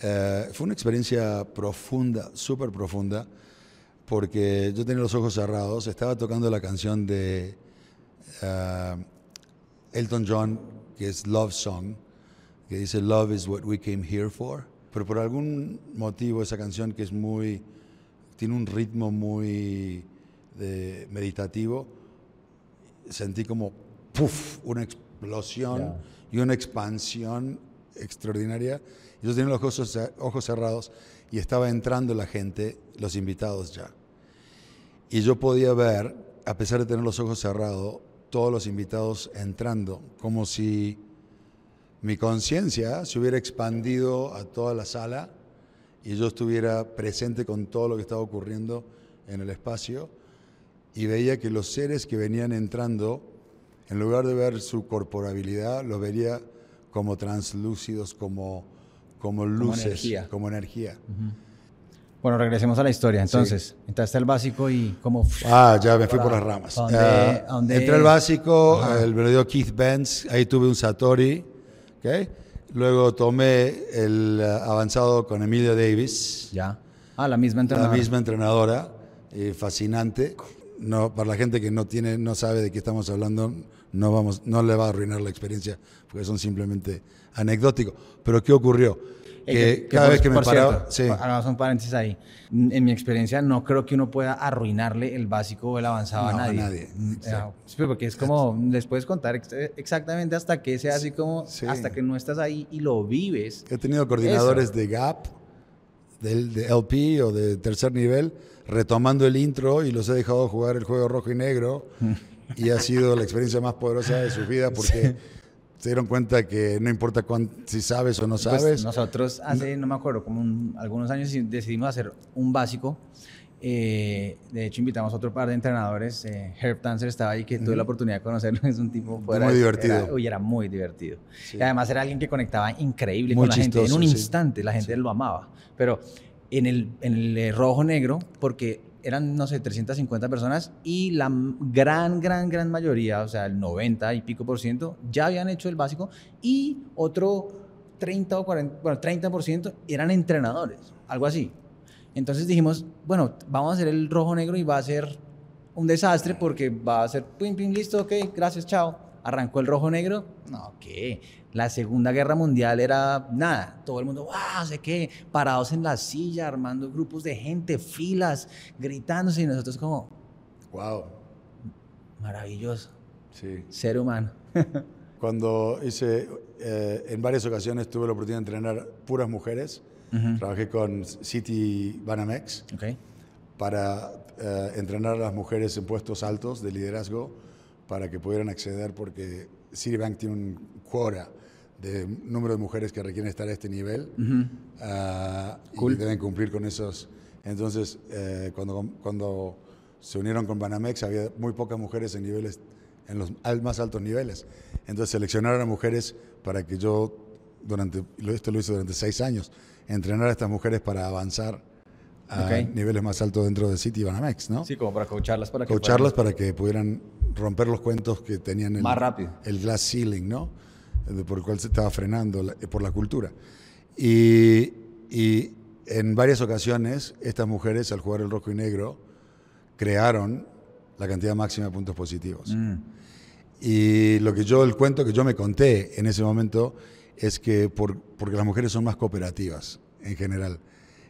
Eh, 0.00 0.50
fue 0.52 0.64
una 0.64 0.74
experiencia 0.74 1.44
profunda, 1.44 2.30
súper 2.34 2.70
profunda, 2.70 3.26
porque 4.04 4.72
yo 4.74 4.84
tenía 4.84 5.02
los 5.02 5.14
ojos 5.14 5.34
cerrados, 5.34 5.86
estaba 5.86 6.16
tocando 6.16 6.50
la 6.50 6.60
canción 6.60 7.06
de 7.06 7.56
ah, 8.42 8.96
Elton 9.92 10.24
John, 10.26 10.60
que 10.96 11.08
es 11.08 11.26
Love 11.26 11.52
Song, 11.52 11.94
que 12.68 12.76
dice 12.76 13.00
Love 13.00 13.32
is 13.32 13.48
what 13.48 13.62
we 13.64 13.78
came 13.78 14.02
here 14.02 14.28
for. 14.28 14.66
Pero 14.92 15.06
por 15.06 15.18
algún 15.18 15.80
motivo 15.94 16.42
esa 16.42 16.56
canción 16.56 16.92
que 16.92 17.02
es 17.02 17.12
muy, 17.12 17.62
tiene 18.38 18.54
un 18.54 18.66
ritmo 18.66 19.10
muy 19.10 20.04
de- 20.56 21.08
meditativo, 21.10 21.86
sentí 23.10 23.44
como 23.44 23.72
puff, 24.12 24.58
una 24.64 24.84
explosión 24.84 25.94
y 26.30 26.38
una 26.38 26.54
expansión 26.54 27.58
extraordinaria. 27.96 28.80
Yo 29.22 29.34
tenía 29.34 29.50
los 29.50 29.60
ojos, 29.60 29.98
ojos 30.18 30.44
cerrados 30.44 30.92
y 31.32 31.38
estaba 31.38 31.68
entrando 31.68 32.14
la 32.14 32.26
gente, 32.26 32.78
los 32.98 33.16
invitados 33.16 33.74
ya. 33.74 33.90
Y 35.10 35.20
yo 35.22 35.36
podía 35.40 35.72
ver, 35.72 36.14
a 36.46 36.56
pesar 36.56 36.78
de 36.78 36.86
tener 36.86 37.02
los 37.04 37.18
ojos 37.18 37.40
cerrados, 37.40 37.96
todos 38.30 38.52
los 38.52 38.68
invitados 38.68 39.32
entrando, 39.34 40.00
como 40.20 40.46
si 40.46 40.96
mi 42.02 42.16
conciencia 42.16 43.04
se 43.04 43.18
hubiera 43.18 43.36
expandido 43.36 44.32
a 44.34 44.44
toda 44.44 44.74
la 44.74 44.84
sala 44.84 45.30
y 46.04 46.16
yo 46.16 46.26
estuviera 46.28 46.84
presente 46.84 47.44
con 47.44 47.66
todo 47.66 47.88
lo 47.88 47.96
que 47.96 48.02
estaba 48.02 48.20
ocurriendo 48.20 48.84
en 49.26 49.40
el 49.40 49.50
espacio 49.50 50.08
y 50.94 51.06
veía 51.06 51.38
que 51.38 51.50
los 51.50 51.70
seres 51.72 52.06
que 52.06 52.16
venían 52.16 52.52
entrando, 52.52 53.20
en 53.88 53.98
lugar 53.98 54.26
de 54.26 54.34
ver 54.34 54.60
su 54.60 54.86
corporabilidad, 54.86 55.84
los 55.84 56.00
vería 56.00 56.40
como 56.90 57.16
translúcidos, 57.16 58.14
como, 58.14 58.64
como 59.18 59.44
luces, 59.46 59.84
energía. 59.86 60.28
como 60.28 60.48
energía. 60.48 60.96
Bueno, 62.22 62.36
regresemos 62.38 62.78
a 62.78 62.82
la 62.82 62.90
historia. 62.90 63.22
Entonces, 63.22 63.76
entraste 63.86 64.18
al 64.18 64.24
básico 64.24 64.68
y 64.70 64.96
cómo... 65.02 65.26
Ah, 65.46 65.78
ya 65.80 65.96
me 65.98 66.08
fui 66.08 66.18
por 66.18 66.32
las 66.32 66.42
ramas. 66.42 66.76
¿a 66.78 66.82
dónde- 66.82 66.98
Ah, 66.98 67.44
a 67.48 67.52
dónde- 67.52 67.76
Entré 67.76 67.94
al 67.94 68.02
básico, 68.02 68.82
Ajá. 68.82 69.02
el 69.04 69.14
me 69.14 69.22
lo 69.22 69.28
dio 69.30 69.46
Keith 69.46 69.74
Benz, 69.74 70.26
ahí 70.30 70.44
tuve 70.46 70.66
un 70.66 70.74
Satori, 70.74 71.44
¿ok? 71.98 72.28
Luego 72.74 73.14
tomé 73.14 73.84
el 73.92 74.40
ah, 74.42 74.64
avanzado 74.66 75.26
con 75.26 75.42
Emilia 75.42 75.74
Davis, 75.74 76.50
Ya. 76.52 76.78
Ah, 77.16 77.26
la 77.26 77.36
misma 77.36 77.58
la 77.58 77.62
entrenadora. 77.62 77.96
misma 77.96 78.18
entrenadora, 78.18 78.92
eh, 79.32 79.52
fascinante. 79.56 80.36
No, 80.78 81.12
para 81.12 81.30
la 81.30 81.36
gente 81.36 81.60
que 81.60 81.70
no 81.72 81.84
tiene, 81.86 82.16
no 82.16 82.36
sabe 82.36 82.62
de 82.62 82.70
qué 82.70 82.78
estamos 82.78 83.10
hablando, 83.10 83.52
no 83.92 84.12
vamos, 84.12 84.42
no 84.44 84.62
le 84.62 84.76
va 84.76 84.86
a 84.86 84.88
arruinar 84.90 85.20
la 85.20 85.28
experiencia, 85.30 85.78
porque 86.08 86.24
son 86.24 86.38
simplemente 86.38 87.02
anecdóticos. 87.34 87.94
Pero 88.22 88.42
¿qué 88.44 88.52
ocurrió? 88.52 88.98
Eh, 89.50 89.82
Que, 89.82 89.88
cada 89.88 90.06
por- 90.06 90.12
vez 90.12 90.20
que 90.20 90.30
me 90.30 90.42
paraba, 90.42 90.86
cierto, 90.88 91.14
sí. 91.16 91.22
Hagamos 91.24 91.46
un 91.46 91.56
paréntesis 91.56 91.94
ahí. 91.94 92.16
En 92.50 92.84
mi 92.84 92.92
experiencia, 92.92 93.40
no 93.42 93.62
creo 93.64 93.84
que 93.86 93.94
uno 93.94 94.10
pueda 94.10 94.32
arruinarle 94.34 95.14
el 95.14 95.26
básico 95.26 95.70
o 95.72 95.78
el 95.78 95.86
avanzado 95.86 96.24
No, 96.24 96.28
a 96.30 96.32
a 96.32 96.46
nadie. 96.46 96.60
nadie, 96.60 96.88
Mm, 96.96 97.12
exacto. 97.14 97.54
eh, 97.56 97.62
sí, 97.66 97.76
porque 97.86 98.06
es 98.06 98.16
como, 98.16 98.58
les 98.70 98.86
puedes 98.86 99.04
contar 99.06 99.36
ex- 99.36 99.52
exactamente 99.76 100.34
hasta 100.36 100.62
que 100.62 100.78
sea 100.78 100.94
así 100.96 101.10
como, 101.10 101.46
Sí. 101.46 101.66
hasta 101.66 101.90
que 101.90 102.02
no 102.02 102.16
estás 102.16 102.38
ahí 102.38 102.66
y 102.70 102.80
lo 102.80 103.04
vives. 103.04 103.64
He 103.70 103.78
tenido 103.78 104.06
coordinadores 104.08 104.64
Eso. 104.64 104.72
de 104.74 104.86
Gap, 104.86 105.26
del, 106.20 106.52
de 106.52 106.66
LP 106.66 107.22
o 107.22 107.32
de 107.32 107.56
tercer 107.56 107.92
nivel, 107.92 108.32
retomando 108.66 109.26
el 109.26 109.36
intro 109.36 109.84
y 109.84 109.92
los 109.92 110.08
he 110.08 110.14
dejado 110.14 110.48
jugar 110.48 110.76
el 110.76 110.84
juego 110.84 111.08
rojo 111.08 111.30
y 111.30 111.34
negro. 111.34 111.86
y 112.56 112.70
ha 112.70 112.80
sido 112.80 113.14
la 113.14 113.22
experiencia 113.24 113.60
más 113.60 113.74
poderosa 113.74 114.16
de 114.16 114.30
su 114.30 114.46
vida 114.46 114.70
porque 114.70 115.16
se 115.78 115.88
dieron 115.90 116.06
cuenta 116.06 116.46
que 116.46 116.78
no 116.80 116.90
importa 116.90 117.22
cuán- 117.22 117.48
si 117.66 117.80
sabes 117.80 118.18
o 118.20 118.26
no 118.26 118.34
Pues 118.36 118.42
sabes. 118.42 118.84
nosotros 118.84 119.40
hace, 119.44 119.76
no 119.76 119.86
me 119.86 119.94
acuerdo, 119.94 120.24
como 120.24 120.40
un- 120.40 120.74
algunos 120.78 121.10
años 121.10 121.30
decidimos 121.48 121.88
hacer 121.88 122.12
un 122.34 122.52
básico. 122.52 122.98
Eh, 123.60 124.36
de 124.52 124.66
hecho, 124.66 124.80
invitamos 124.80 125.12
a 125.12 125.16
otro 125.16 125.32
par 125.32 125.48
de 125.48 125.54
entrenadores. 125.54 126.24
Eh, 126.24 126.54
Herb 126.60 126.80
Tanzer 126.80 127.08
estaba 127.08 127.32
ahí, 127.32 127.44
que 127.44 127.58
tuve 127.58 127.74
la 127.74 127.82
oportunidad 127.82 128.18
de 128.18 128.22
conocerlo. 128.22 128.60
Es 128.68 128.78
un 128.78 128.90
tipo 128.90 129.20
fuera 129.24 129.46
Muy 129.46 129.54
divertido. 129.54 129.94
Era, 129.96 130.12
uy, 130.12 130.26
era 130.26 130.38
muy 130.38 130.68
divertido. 130.68 131.18
Sí. 131.44 131.56
Y 131.58 131.62
además 131.62 131.90
era 131.90 132.02
alguien 132.02 132.18
que 132.20 132.28
conectaba 132.28 132.70
increíble 132.78 133.34
Muy 133.34 133.48
con 133.48 133.56
la 133.56 133.62
gente. 133.62 133.84
En 133.84 133.92
un 133.92 134.02
sí. 134.02 134.10
instante 134.10 134.62
la 134.62 134.72
gente 134.72 134.94
Sí. 134.94 135.00
lo 135.00 135.10
amaba. 135.10 135.48
Pero 135.76 136.00
en 136.50 136.66
el, 136.66 136.88
en 137.00 137.14
el 137.14 137.36
eh, 137.38 137.52
rojo-negro, 137.52 138.20
porque 138.38 138.80
eran, 139.02 139.36
no 139.36 139.46
sé, 139.46 139.60
350 139.60 140.28
personas 140.28 140.72
y 140.82 141.12
la 141.12 141.30
gran, 141.30 142.20
gran, 142.20 142.48
gran 142.48 142.70
mayoría, 142.70 143.22
o 143.22 143.28
sea, 143.28 143.46
el 143.46 143.58
90 143.58 144.14
y 144.14 144.22
pico 144.22 144.44
por 144.44 144.58
ciento, 144.58 144.96
ya 145.10 145.26
habían 145.26 145.48
hecho 145.48 145.68
el 145.68 145.76
básico 145.76 146.10
y 146.42 146.78
otro 146.96 147.48
30 147.98 148.38
o 148.38 148.44
40, 148.44 148.80
bueno, 148.82 149.00
30% 149.00 149.72
eran 149.88 150.10
entrenadores, 150.10 150.92
algo 151.06 151.26
así. 151.26 151.50
Entonces 152.14 152.46
dijimos, 152.46 152.84
bueno, 153.06 153.34
vamos 153.48 153.70
a 153.70 153.74
hacer 153.74 153.88
el 153.88 154.10
rojo-negro 154.10 154.56
y 154.56 154.62
va 154.62 154.78
a 154.78 154.82
ser 154.82 155.18
un 155.74 155.86
desastre 155.86 156.34
porque 156.34 156.70
va 156.70 157.04
a 157.04 157.08
ser, 157.08 157.24
pim, 157.24 157.54
pim, 157.54 157.72
listo, 157.72 158.02
ok, 158.02 158.12
gracias, 158.34 158.66
chao. 158.66 158.98
Arrancó 159.22 159.60
el 159.60 159.66
rojo-negro, 159.66 160.24
no, 160.50 160.74
¿qué? 160.80 161.20
La 161.52 161.70
Segunda 161.70 162.12
Guerra 162.12 162.34
Mundial 162.34 162.80
era 162.80 163.28
nada, 163.32 163.82
todo 163.86 164.00
el 164.00 164.06
mundo, 164.06 164.24
wow, 164.24 164.66
sé 164.66 164.78
qué, 164.78 165.10
parados 165.32 165.72
en 165.72 165.82
la 165.82 165.96
silla, 165.96 166.46
armando 166.48 166.90
grupos 166.90 167.22
de 167.22 167.34
gente, 167.34 167.78
filas, 167.78 168.48
gritándose 168.78 169.42
y 169.42 169.46
nosotros 169.46 169.76
como, 169.78 170.08
Wow. 170.72 171.04
maravilloso, 172.20 172.90
Sí. 173.32 173.64
ser 173.68 173.98
humano. 173.98 174.30
Cuando 175.20 175.80
hice, 175.82 176.28
eh, 176.60 177.04
en 177.08 177.22
varias 177.22 177.44
ocasiones 177.46 177.88
tuve 177.90 178.06
la 178.06 178.12
oportunidad 178.12 178.38
de 178.38 178.50
entrenar 178.56 178.88
puras 179.06 179.28
mujeres. 179.28 179.82
Trabajé 180.38 180.70
con 180.70 181.04
City 181.04 182.00
Banamex. 182.04 182.64
Para 183.58 184.12
eh, 184.38 184.72
entrenar 184.76 185.14
a 185.14 185.18
las 185.18 185.34
mujeres 185.34 185.76
en 185.76 185.84
puestos 185.84 186.22
altos 186.22 186.62
de 186.62 186.70
liderazgo 186.72 187.30
para 187.88 188.08
que 188.10 188.18
pudieran 188.20 188.48
acceder 188.48 188.94
porque 188.94 189.48
Citibank 189.78 190.18
tiene 190.18 190.34
un 190.34 190.58
quota 190.90 191.28
de 191.80 192.06
número 192.24 192.54
de 192.54 192.58
mujeres 192.60 192.92
que 192.92 193.02
requieren 193.02 193.28
estar 193.28 193.48
a 193.48 193.52
este 193.52 193.68
nivel 193.68 194.10
Ujú. 194.18 194.48
ah, 194.80 195.58
Cool. 195.76 195.92
y 195.92 195.96
deben 195.96 196.18
cumplir 196.18 196.50
con 196.50 196.64
esos. 196.64 197.08
Entonces, 197.44 197.98
eh, 198.10 198.50
cuando, 198.54 198.84
cuando 199.02 199.56
se 200.00 200.18
unieron 200.18 200.44
con 200.46 200.58
Banamex 200.58 201.02
había 201.04 201.30
muy 201.38 201.52
pocas 201.52 201.78
mujeres 201.78 202.14
en 202.14 202.24
niveles 202.24 202.58
en 203.08 203.18
los 203.18 203.32
más 203.62 203.80
altos 203.80 204.02
niveles. 204.02 204.46
Entonces 204.86 205.10
seleccionaron 205.10 205.60
a 205.60 205.64
mujeres 205.64 206.14
para 206.42 206.66
que 206.66 206.76
yo 206.76 207.16
durante 207.62 208.04
esto 208.26 208.50
lo 208.50 208.58
hice 208.58 208.72
durante 208.72 208.92
seis 208.92 209.20
años 209.20 209.50
entrenar 209.86 210.28
a 210.28 210.32
estas 210.32 210.50
mujeres 210.50 210.80
para 210.80 211.06
avanzar 211.06 211.62
a 212.28 212.44
Ok. 212.44 212.74
niveles 212.74 213.02
más 213.02 213.22
altos 213.22 213.44
dentro 213.46 213.70
de 213.70 213.78
City 213.78 214.02
y 214.02 214.04
Banamex, 214.04 214.50
¿no? 214.50 214.64
Sí, 214.64 214.76
como 214.76 214.92
para 214.92 215.06
coacharlas 215.06 215.50
para 215.50 215.64
que 215.64 215.72
Coacharlas 215.72 216.12
para 216.12 216.32
que 216.34 216.52
pudieran 216.52 217.00
romper 217.34 217.68
los 217.68 217.80
cuentos 217.80 218.20
que 218.22 218.38
tenían 218.38 218.76
el, 218.76 218.82
Más 218.82 218.96
rápido. 218.98 219.30
el 219.44 219.58
glass 219.60 219.90
ceiling, 219.90 220.28
¿no? 220.28 220.50
Por 221.26 221.38
el 221.38 221.44
cual 221.44 221.58
se 221.60 221.68
estaba 221.68 221.90
frenando 221.90 222.42
la- 222.42 222.54
por 222.54 222.82
la 222.82 222.90
cultura. 222.90 223.32
Y, 223.96 224.72
y 225.10 225.54
en 225.86 226.14
varias 226.14 226.40
ocasiones, 226.40 227.14
estas 227.20 227.46
mujeres, 227.48 227.90
al 227.92 228.00
jugar 228.00 228.20
el 228.20 228.30
rojo 228.30 228.50
y 228.50 228.54
negro, 228.54 228.98
crearon 229.76 230.46
la 230.98 231.08
cantidad 231.08 231.34
máxima 231.34 231.66
de 231.66 231.72
puntos 231.72 231.94
positivos. 231.94 232.54
Mm. 232.54 232.74
Y 233.60 234.18
lo 234.20 234.34
que 234.34 234.44
yo, 234.44 234.62
el 234.64 234.76
cuento 234.76 235.04
que 235.04 235.12
yo 235.12 235.24
me 235.24 235.34
conté 235.34 235.98
en 235.98 236.06
ese 236.06 236.22
momento 236.22 236.74
es 237.16 237.38
que 237.40 237.68
por, 237.68 237.98
porque 238.00 238.36
las 238.36 238.44
mujeres 238.44 238.70
son 238.72 238.84
más 238.84 238.96
cooperativas 238.96 239.80
en 240.02 240.16
general. 240.16 240.60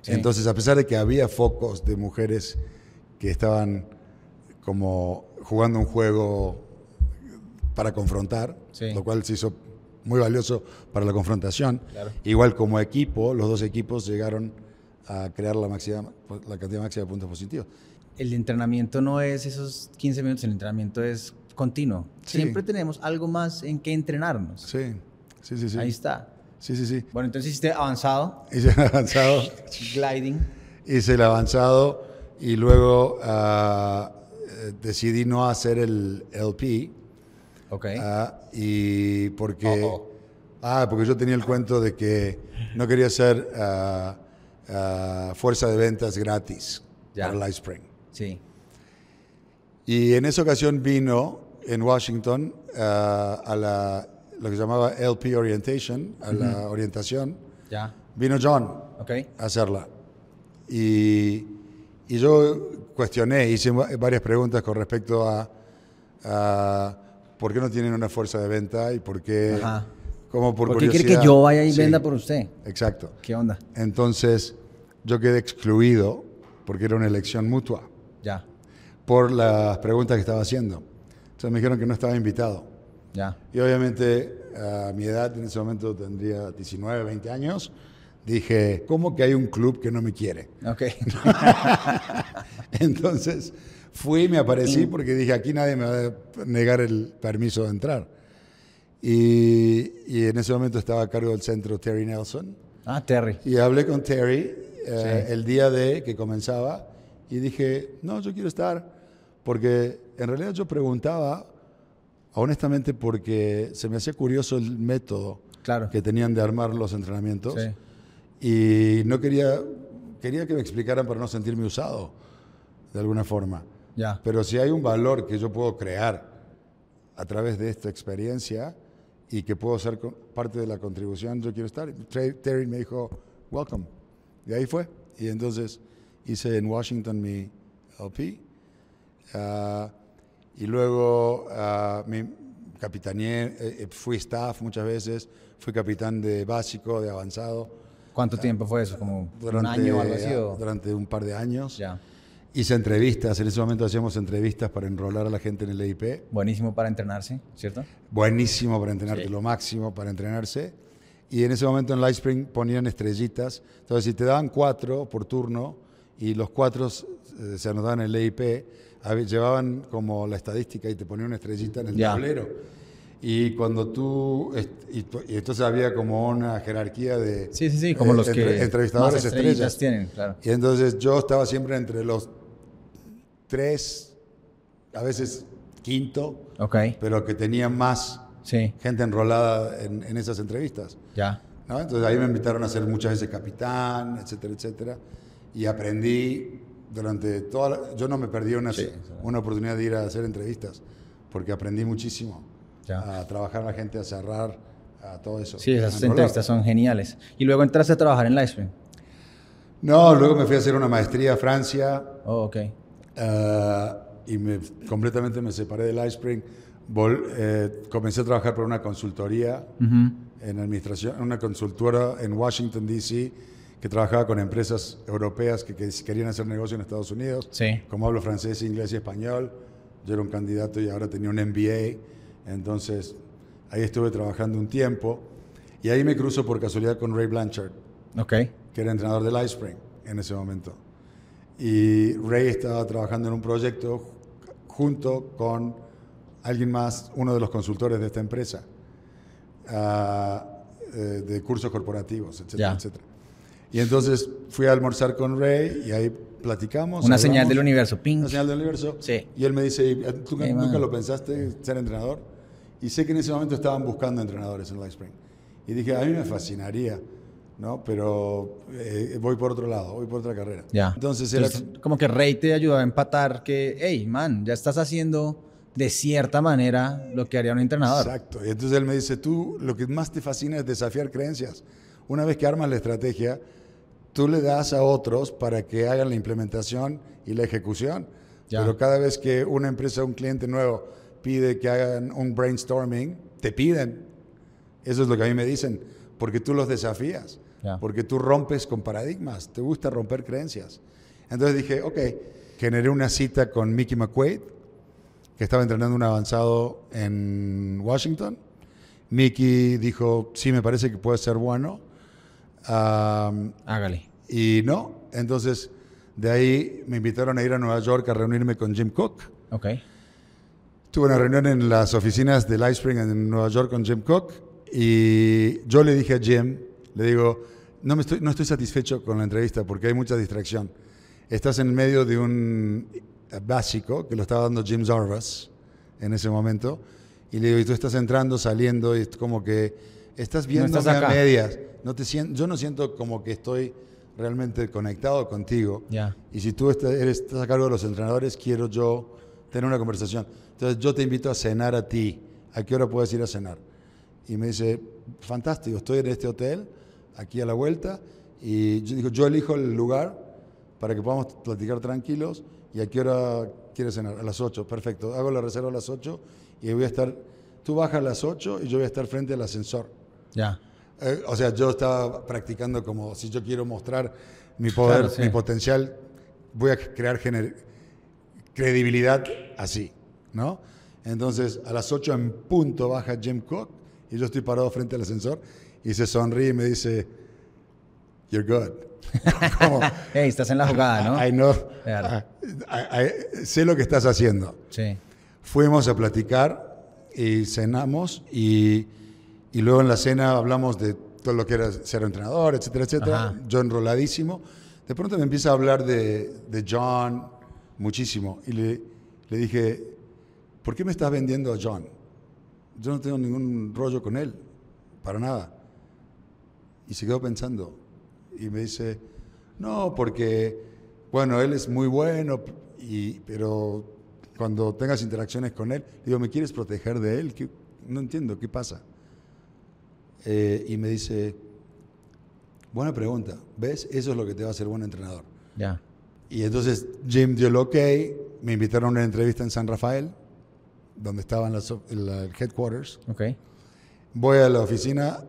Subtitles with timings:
[0.00, 0.12] Sí.
[0.12, 2.56] Entonces, a pesar de que había focos de mujeres
[3.18, 3.86] que estaban
[4.62, 6.60] como jugando un juego
[7.74, 8.92] para confrontar, Sí.
[8.92, 9.52] lo cual se hizo
[10.04, 11.80] muy valioso para la confrontación.
[11.90, 12.10] Claro.
[12.24, 14.52] Igual como equipo, los dos equipos llegaron
[15.06, 16.12] a crear la, máxima,
[16.48, 17.66] la cantidad máxima de puntos positivos.
[18.18, 22.04] El entrenamiento no es esos 15 minutos, el entrenamiento es continuo.
[22.26, 22.38] Sí.
[22.38, 24.62] Siempre tenemos algo más en que entrenarnos.
[24.62, 24.94] Sí,
[25.42, 25.68] sí, sí.
[25.70, 25.78] sí.
[25.78, 26.28] Ahí está.
[26.58, 27.04] Sí, sí, sí.
[27.12, 29.42] Bueno, entonces hiciste avanzado, Hice el avanzado,
[29.94, 30.40] gliding.
[30.86, 32.02] hice el avanzado
[32.40, 34.10] y luego ah,
[34.58, 36.90] eh, decidí no hacer el LP.
[37.70, 37.86] Ok.
[38.00, 40.08] ah, y porque, Oh,
[40.62, 42.38] ah, porque yo tenía el cuento de que
[42.74, 44.16] no quería hacer ah,
[44.68, 46.82] ah, fuerza de ventas gratis
[47.14, 47.30] Ya.
[47.30, 47.82] para Spring.
[48.10, 48.40] Sí.
[49.86, 54.08] Y en esa ocasión vino en Washington ah, a la,
[54.40, 57.36] lo que se llamaba LP Orientation, a la orientación.
[57.70, 57.94] Ya.
[58.16, 58.64] Vino John
[59.00, 59.10] Ok.
[59.38, 59.86] a hacerla.
[60.68, 61.44] Y,
[62.08, 65.48] y yo cuestioné, hice va- varias preguntas con respecto a,
[66.24, 66.96] a
[67.38, 69.86] por qué no tienen una fuerza de venta y por qué, Ajá.
[70.32, 72.48] como por ¿Por qué quiere que yo vaya y Sí, venda por usted?
[72.66, 73.12] Exacto.
[73.22, 73.56] ¿Qué onda?
[73.76, 74.56] Entonces
[75.04, 76.24] yo quedé excluido
[76.66, 77.82] porque era una elección mutua
[78.24, 78.44] Ya.
[79.06, 80.82] por las preguntas que estaba haciendo.
[81.26, 82.64] Entonces me dijeron que no estaba invitado.
[83.14, 83.36] Ya.
[83.52, 87.70] Y obviamente a mi edad en ese momento tendría 19, 20 años.
[88.28, 90.50] Dije, ¿cómo que hay un club que no me quiere?
[90.66, 90.82] Ok.
[92.80, 93.52] Entonces
[93.92, 96.12] fui y me aparecí porque dije, aquí nadie me va a
[96.44, 98.06] negar el permiso de entrar.
[99.00, 102.54] Y, y en ese momento estaba a cargo del centro Terry Nelson.
[102.84, 103.38] Ah, Terry.
[103.44, 104.54] Y hablé con Terry
[104.86, 106.86] eh, el día de que comenzaba
[107.30, 108.84] y dije, no, yo quiero estar,
[109.44, 111.46] porque en realidad yo preguntaba,
[112.34, 115.90] honestamente, porque se me hacía curioso el método Claro.
[115.90, 117.68] que tenían de armar los entrenamientos Sí.
[118.40, 119.60] Y no quería,
[120.20, 122.12] quería que me explicaran para no sentirme usado,
[122.92, 123.64] de alguna forma.
[123.96, 124.20] Ya.
[124.22, 126.28] Pero si hay un valor que yo puedo crear
[127.16, 128.76] a través de esta experiencia
[129.30, 131.92] y que puedo ser parte de la contribución, yo quiero estar.
[131.92, 133.10] Terry me dijo,
[133.50, 133.84] welcome.
[134.46, 134.88] Y ahí fue.
[135.18, 135.80] Y entonces
[136.24, 137.50] hice en Washington mi
[137.98, 138.38] LP.
[139.34, 139.90] ah,
[140.56, 142.28] y luego ah, me
[142.78, 147.68] capitaneé, eh, eh, fui staff muchas veces, fui capitán de básico, de avanzado.
[148.18, 148.98] ¿Cuánto tiempo fue eso?
[148.98, 150.34] ¿Como un Durante, año o algo así?
[150.34, 151.78] o- durante un par de años.
[151.78, 152.00] Ya.
[152.52, 156.24] Hice entrevistas, en ese momento hacíamos entrevistas para enrolar a la gente en el EIP.
[156.32, 157.84] Buenísimo para entrenarse, ¿cierto?
[158.10, 159.28] Buenísimo para entrenarte, Sí.
[159.28, 160.72] lo máximo para entrenarse.
[161.30, 163.62] Y en ese momento en Lightspring ponían estrellitas.
[163.82, 165.76] Entonces, si te daban cuatro por turno
[166.18, 168.64] y los cuatro eh, se anotaban en el EIP,
[169.28, 172.10] llevaban como la estadística y te ponían una estrellita en el Ya.
[172.14, 172.48] tablero.
[173.20, 174.52] Y cuando tú.
[174.92, 175.04] Y,
[175.36, 177.48] entonces había como una jerarquía de.
[177.52, 179.76] Sí, sí, sí, como eh, los entre- que entrevistadores más estrellas.
[179.76, 180.36] tienen, claro.
[180.42, 182.28] Y entonces yo estaba siempre entre los
[183.46, 184.14] tres,
[184.94, 185.44] a veces
[185.82, 190.96] quinto, Ok, pero que tenía más sí, gente enrolada en, en esas entrevistas.
[191.14, 191.42] ya.
[191.68, 191.80] ¿no?
[191.80, 194.98] Entonces ahí me invitaron a ser muchas veces capitán, etcétera, etcétera.
[195.54, 196.60] Y aprendí
[196.94, 198.88] durante toda la- Yo no me perdí una, Sí.
[199.22, 200.80] una oportunidad de ir a hacer entrevistas,
[201.30, 202.42] porque aprendí muchísimo.
[202.88, 203.18] Ya.
[203.20, 204.56] A trabajar a la gente, a cerrar,
[205.02, 205.58] a todo eso.
[205.58, 206.10] Sí, esas enrolar.
[206.12, 207.18] entrevistas son geniales.
[207.38, 208.70] Y luego entraste a trabajar en Livestream.
[209.82, 212.56] No, luego me fui a hacer una maestría a Francia, Oh, ok.
[213.16, 216.42] Ah, y me, completamente me separé del iSpring.
[216.92, 220.10] Vol- eh, comencé a trabajar por una consultoría Ujú.
[220.42, 223.32] en administración, una consultora en Washington, D.C.,
[223.80, 227.48] que trabajaba con empresas europeas que, que querían hacer negocio en Estados Unidos.
[227.52, 227.82] Sí.
[227.88, 229.52] Como hablo francés, inglés y español,
[230.04, 231.96] yo era un candidato y ahora tenía un MBA.
[232.48, 233.14] Entonces,
[233.70, 235.20] ahí estuve trabajando un tiempo.
[235.82, 237.70] Y ahí me cruzo por casualidad con Ray Blanchard
[238.74, 240.74] que era entrenador del iSpring en ese momento.
[241.58, 244.02] Y Ray estaba trabajando en un proyecto ju-
[244.66, 245.74] junto con
[246.42, 248.64] alguien más, uno de los consultores de esta empresa,
[249.68, 250.44] ah,
[250.94, 253.04] eh, de cursos corporativos, etcétera, etcétera.
[253.70, 256.10] Y entonces fui a almorzar con Ray y ahí
[256.42, 257.04] platicamos.
[257.04, 257.98] Una señal del universo.
[258.02, 258.18] Ping.
[258.20, 258.96] Una señal del universo.
[259.00, 259.26] Sí.
[259.36, 260.80] Y él me dice, "¿Y ¿tú Hey, nunca man.
[260.80, 262.18] lo pensaste ser entrenador?
[262.80, 265.12] Y sé que en ese momento estaban buscando entrenadores en Lightspring.
[265.66, 267.00] Y dije, a mí me fascinaría,
[267.58, 267.82] ¿no?
[267.84, 270.64] Pero eh, voy por otro lado, voy por otra carrera.
[270.72, 270.92] Ya.
[270.94, 271.46] Entonces era...
[271.46, 275.42] Entonces, como que Rey te ayudó a empatar que, hey, man, ya estás haciendo
[275.74, 278.06] de cierta manera lo que haría un entrenador.
[278.06, 278.44] Exacto.
[278.44, 281.62] Y entonces él me dice, tú lo que más te fascina es desafiar creencias.
[282.08, 283.40] Una vez que armas la estrategia,
[284.12, 288.06] tú le das a otros para que hagan la implementación y la ejecución.
[288.48, 288.60] Ya.
[288.60, 290.88] Pero cada vez que una empresa, un cliente nuevo
[291.22, 294.06] pide que hagan un brainstorming, te piden.
[294.84, 295.80] Eso es lo que a mí me dicen,
[296.18, 297.38] porque tú los desafías,
[297.80, 300.80] porque tú rompes con paradigmas, te gusta romper creencias.
[301.30, 301.98] Entonces dije, ok,
[302.58, 304.40] generé una cita con Mickey McQuaid,
[305.36, 308.36] que estaba entrenando un avanzado en Washington.
[309.10, 311.80] Mickey dijo, sí, me parece que puede ser bueno.
[312.64, 314.08] Am, Hágale.
[314.28, 315.70] y no, entonces
[316.16, 319.22] de ahí me invitaron a ir a Nueva York a reunirme con Jim Cook.
[319.50, 319.66] Ok.
[320.90, 324.32] Tuve una reunión en las oficinas de Lightspring en Nueva York con Jim Cook
[324.72, 326.56] y yo le dije a Jim,
[326.94, 327.42] le digo,
[327.82, 330.70] no, me estoy, no estoy satisfecho con la entrevista porque hay mucha distracción.
[331.28, 332.88] Estás en medio de un
[333.46, 335.50] básico que lo estaba dando Jim Zarvas
[336.00, 336.78] en ese momento
[337.30, 339.74] y le digo, y tú estás entrando, saliendo y es como que
[340.16, 341.58] estás viendo estás a medias.
[341.84, 343.72] No te yo no siento como que estoy
[344.16, 345.84] realmente conectado contigo.
[345.90, 346.16] Ya.
[346.32, 349.17] Y si tú estás, eres- estás a cargo de los entrenadores, quiero yo
[349.50, 350.26] tener una conversación.
[350.52, 352.20] Entonces yo te invito a cenar a ti.
[352.54, 353.58] ¿A qué hora puedes ir a cenar?
[354.26, 354.80] Y me dice,
[355.20, 356.68] fantástico, estoy en este hotel,
[357.16, 358.00] aquí a la vuelta.
[358.42, 360.18] Y yo digo, yo elijo el lugar
[360.80, 362.42] para que podamos platicar tranquilos.
[362.74, 364.18] ¿Y a qué hora quieres cenar?
[364.18, 365.14] A las 8, perfecto.
[365.14, 366.20] Hago la reserva a las 8
[366.62, 367.14] y voy a estar,
[367.62, 369.86] tú bajas a las 8 y yo voy a estar frente al ascensor.
[370.34, 370.60] Ya.
[371.00, 374.12] Eh, o sea, yo estaba practicando como si yo quiero mostrar
[374.58, 375.22] mi poder, Claro, sí.
[375.22, 375.96] mi potencial,
[376.52, 377.54] voy a crear gener-
[378.62, 379.22] credibilidad
[379.56, 379.92] así,
[380.32, 380.58] ¿no?
[381.04, 383.68] Entonces, a las 8 en punto baja Jim Cook
[384.10, 385.40] y yo estoy parado frente al ascensor
[385.84, 387.06] y se sonríe y me dice,
[388.30, 388.72] You're good.
[389.58, 389.80] Como,
[390.12, 391.24] Hey, estás en la jugada, ¿no?
[391.26, 392.24] I know, Claro.
[392.42, 393.04] I-
[393.40, 394.56] I- sé lo que estás haciendo.
[394.70, 394.98] Sí.
[395.42, 398.86] Fuimos a platicar y cenamos y,
[399.52, 403.22] y luego en la cena hablamos de todo lo que era ser entrenador, etcétera, etcétera.
[403.24, 403.40] Ajá.
[403.46, 404.42] Yo enroladísimo.
[404.86, 407.37] De pronto me empieza a hablar de, de John
[407.78, 408.40] muchísimo.
[408.46, 408.80] Y le,
[409.30, 409.84] le dije,
[410.62, 411.86] ¿por qué me estás vendiendo a John?
[412.80, 414.34] Yo no tengo ningún rollo con él,
[415.02, 415.54] para nada.
[416.88, 417.76] Y se quedó pensando.
[418.38, 418.98] Y me dice,
[419.58, 420.62] no, porque,
[421.10, 422.40] bueno, él es muy bueno,
[422.78, 423.84] y, pero
[424.36, 427.34] cuando tengas interacciones con él, digo, ¿me quieres proteger de él?
[427.34, 427.48] ¿Qué-
[427.88, 428.80] No entiendo, ¿qué pasa?
[430.24, 431.34] Eh, y me dice,
[432.72, 433.88] buena pregunta, ¿ves?
[433.90, 435.24] Eso es lo que te va a hacer buen entrenador.
[435.56, 435.80] Ya.
[436.30, 437.74] Y entonces Jim dio el ok,
[438.42, 440.10] me invitaron a una entrevista en San Rafael,
[440.96, 443.00] donde estaban las, el headquarters.
[443.08, 443.22] Ok.
[444.14, 445.24] Voy a la oficina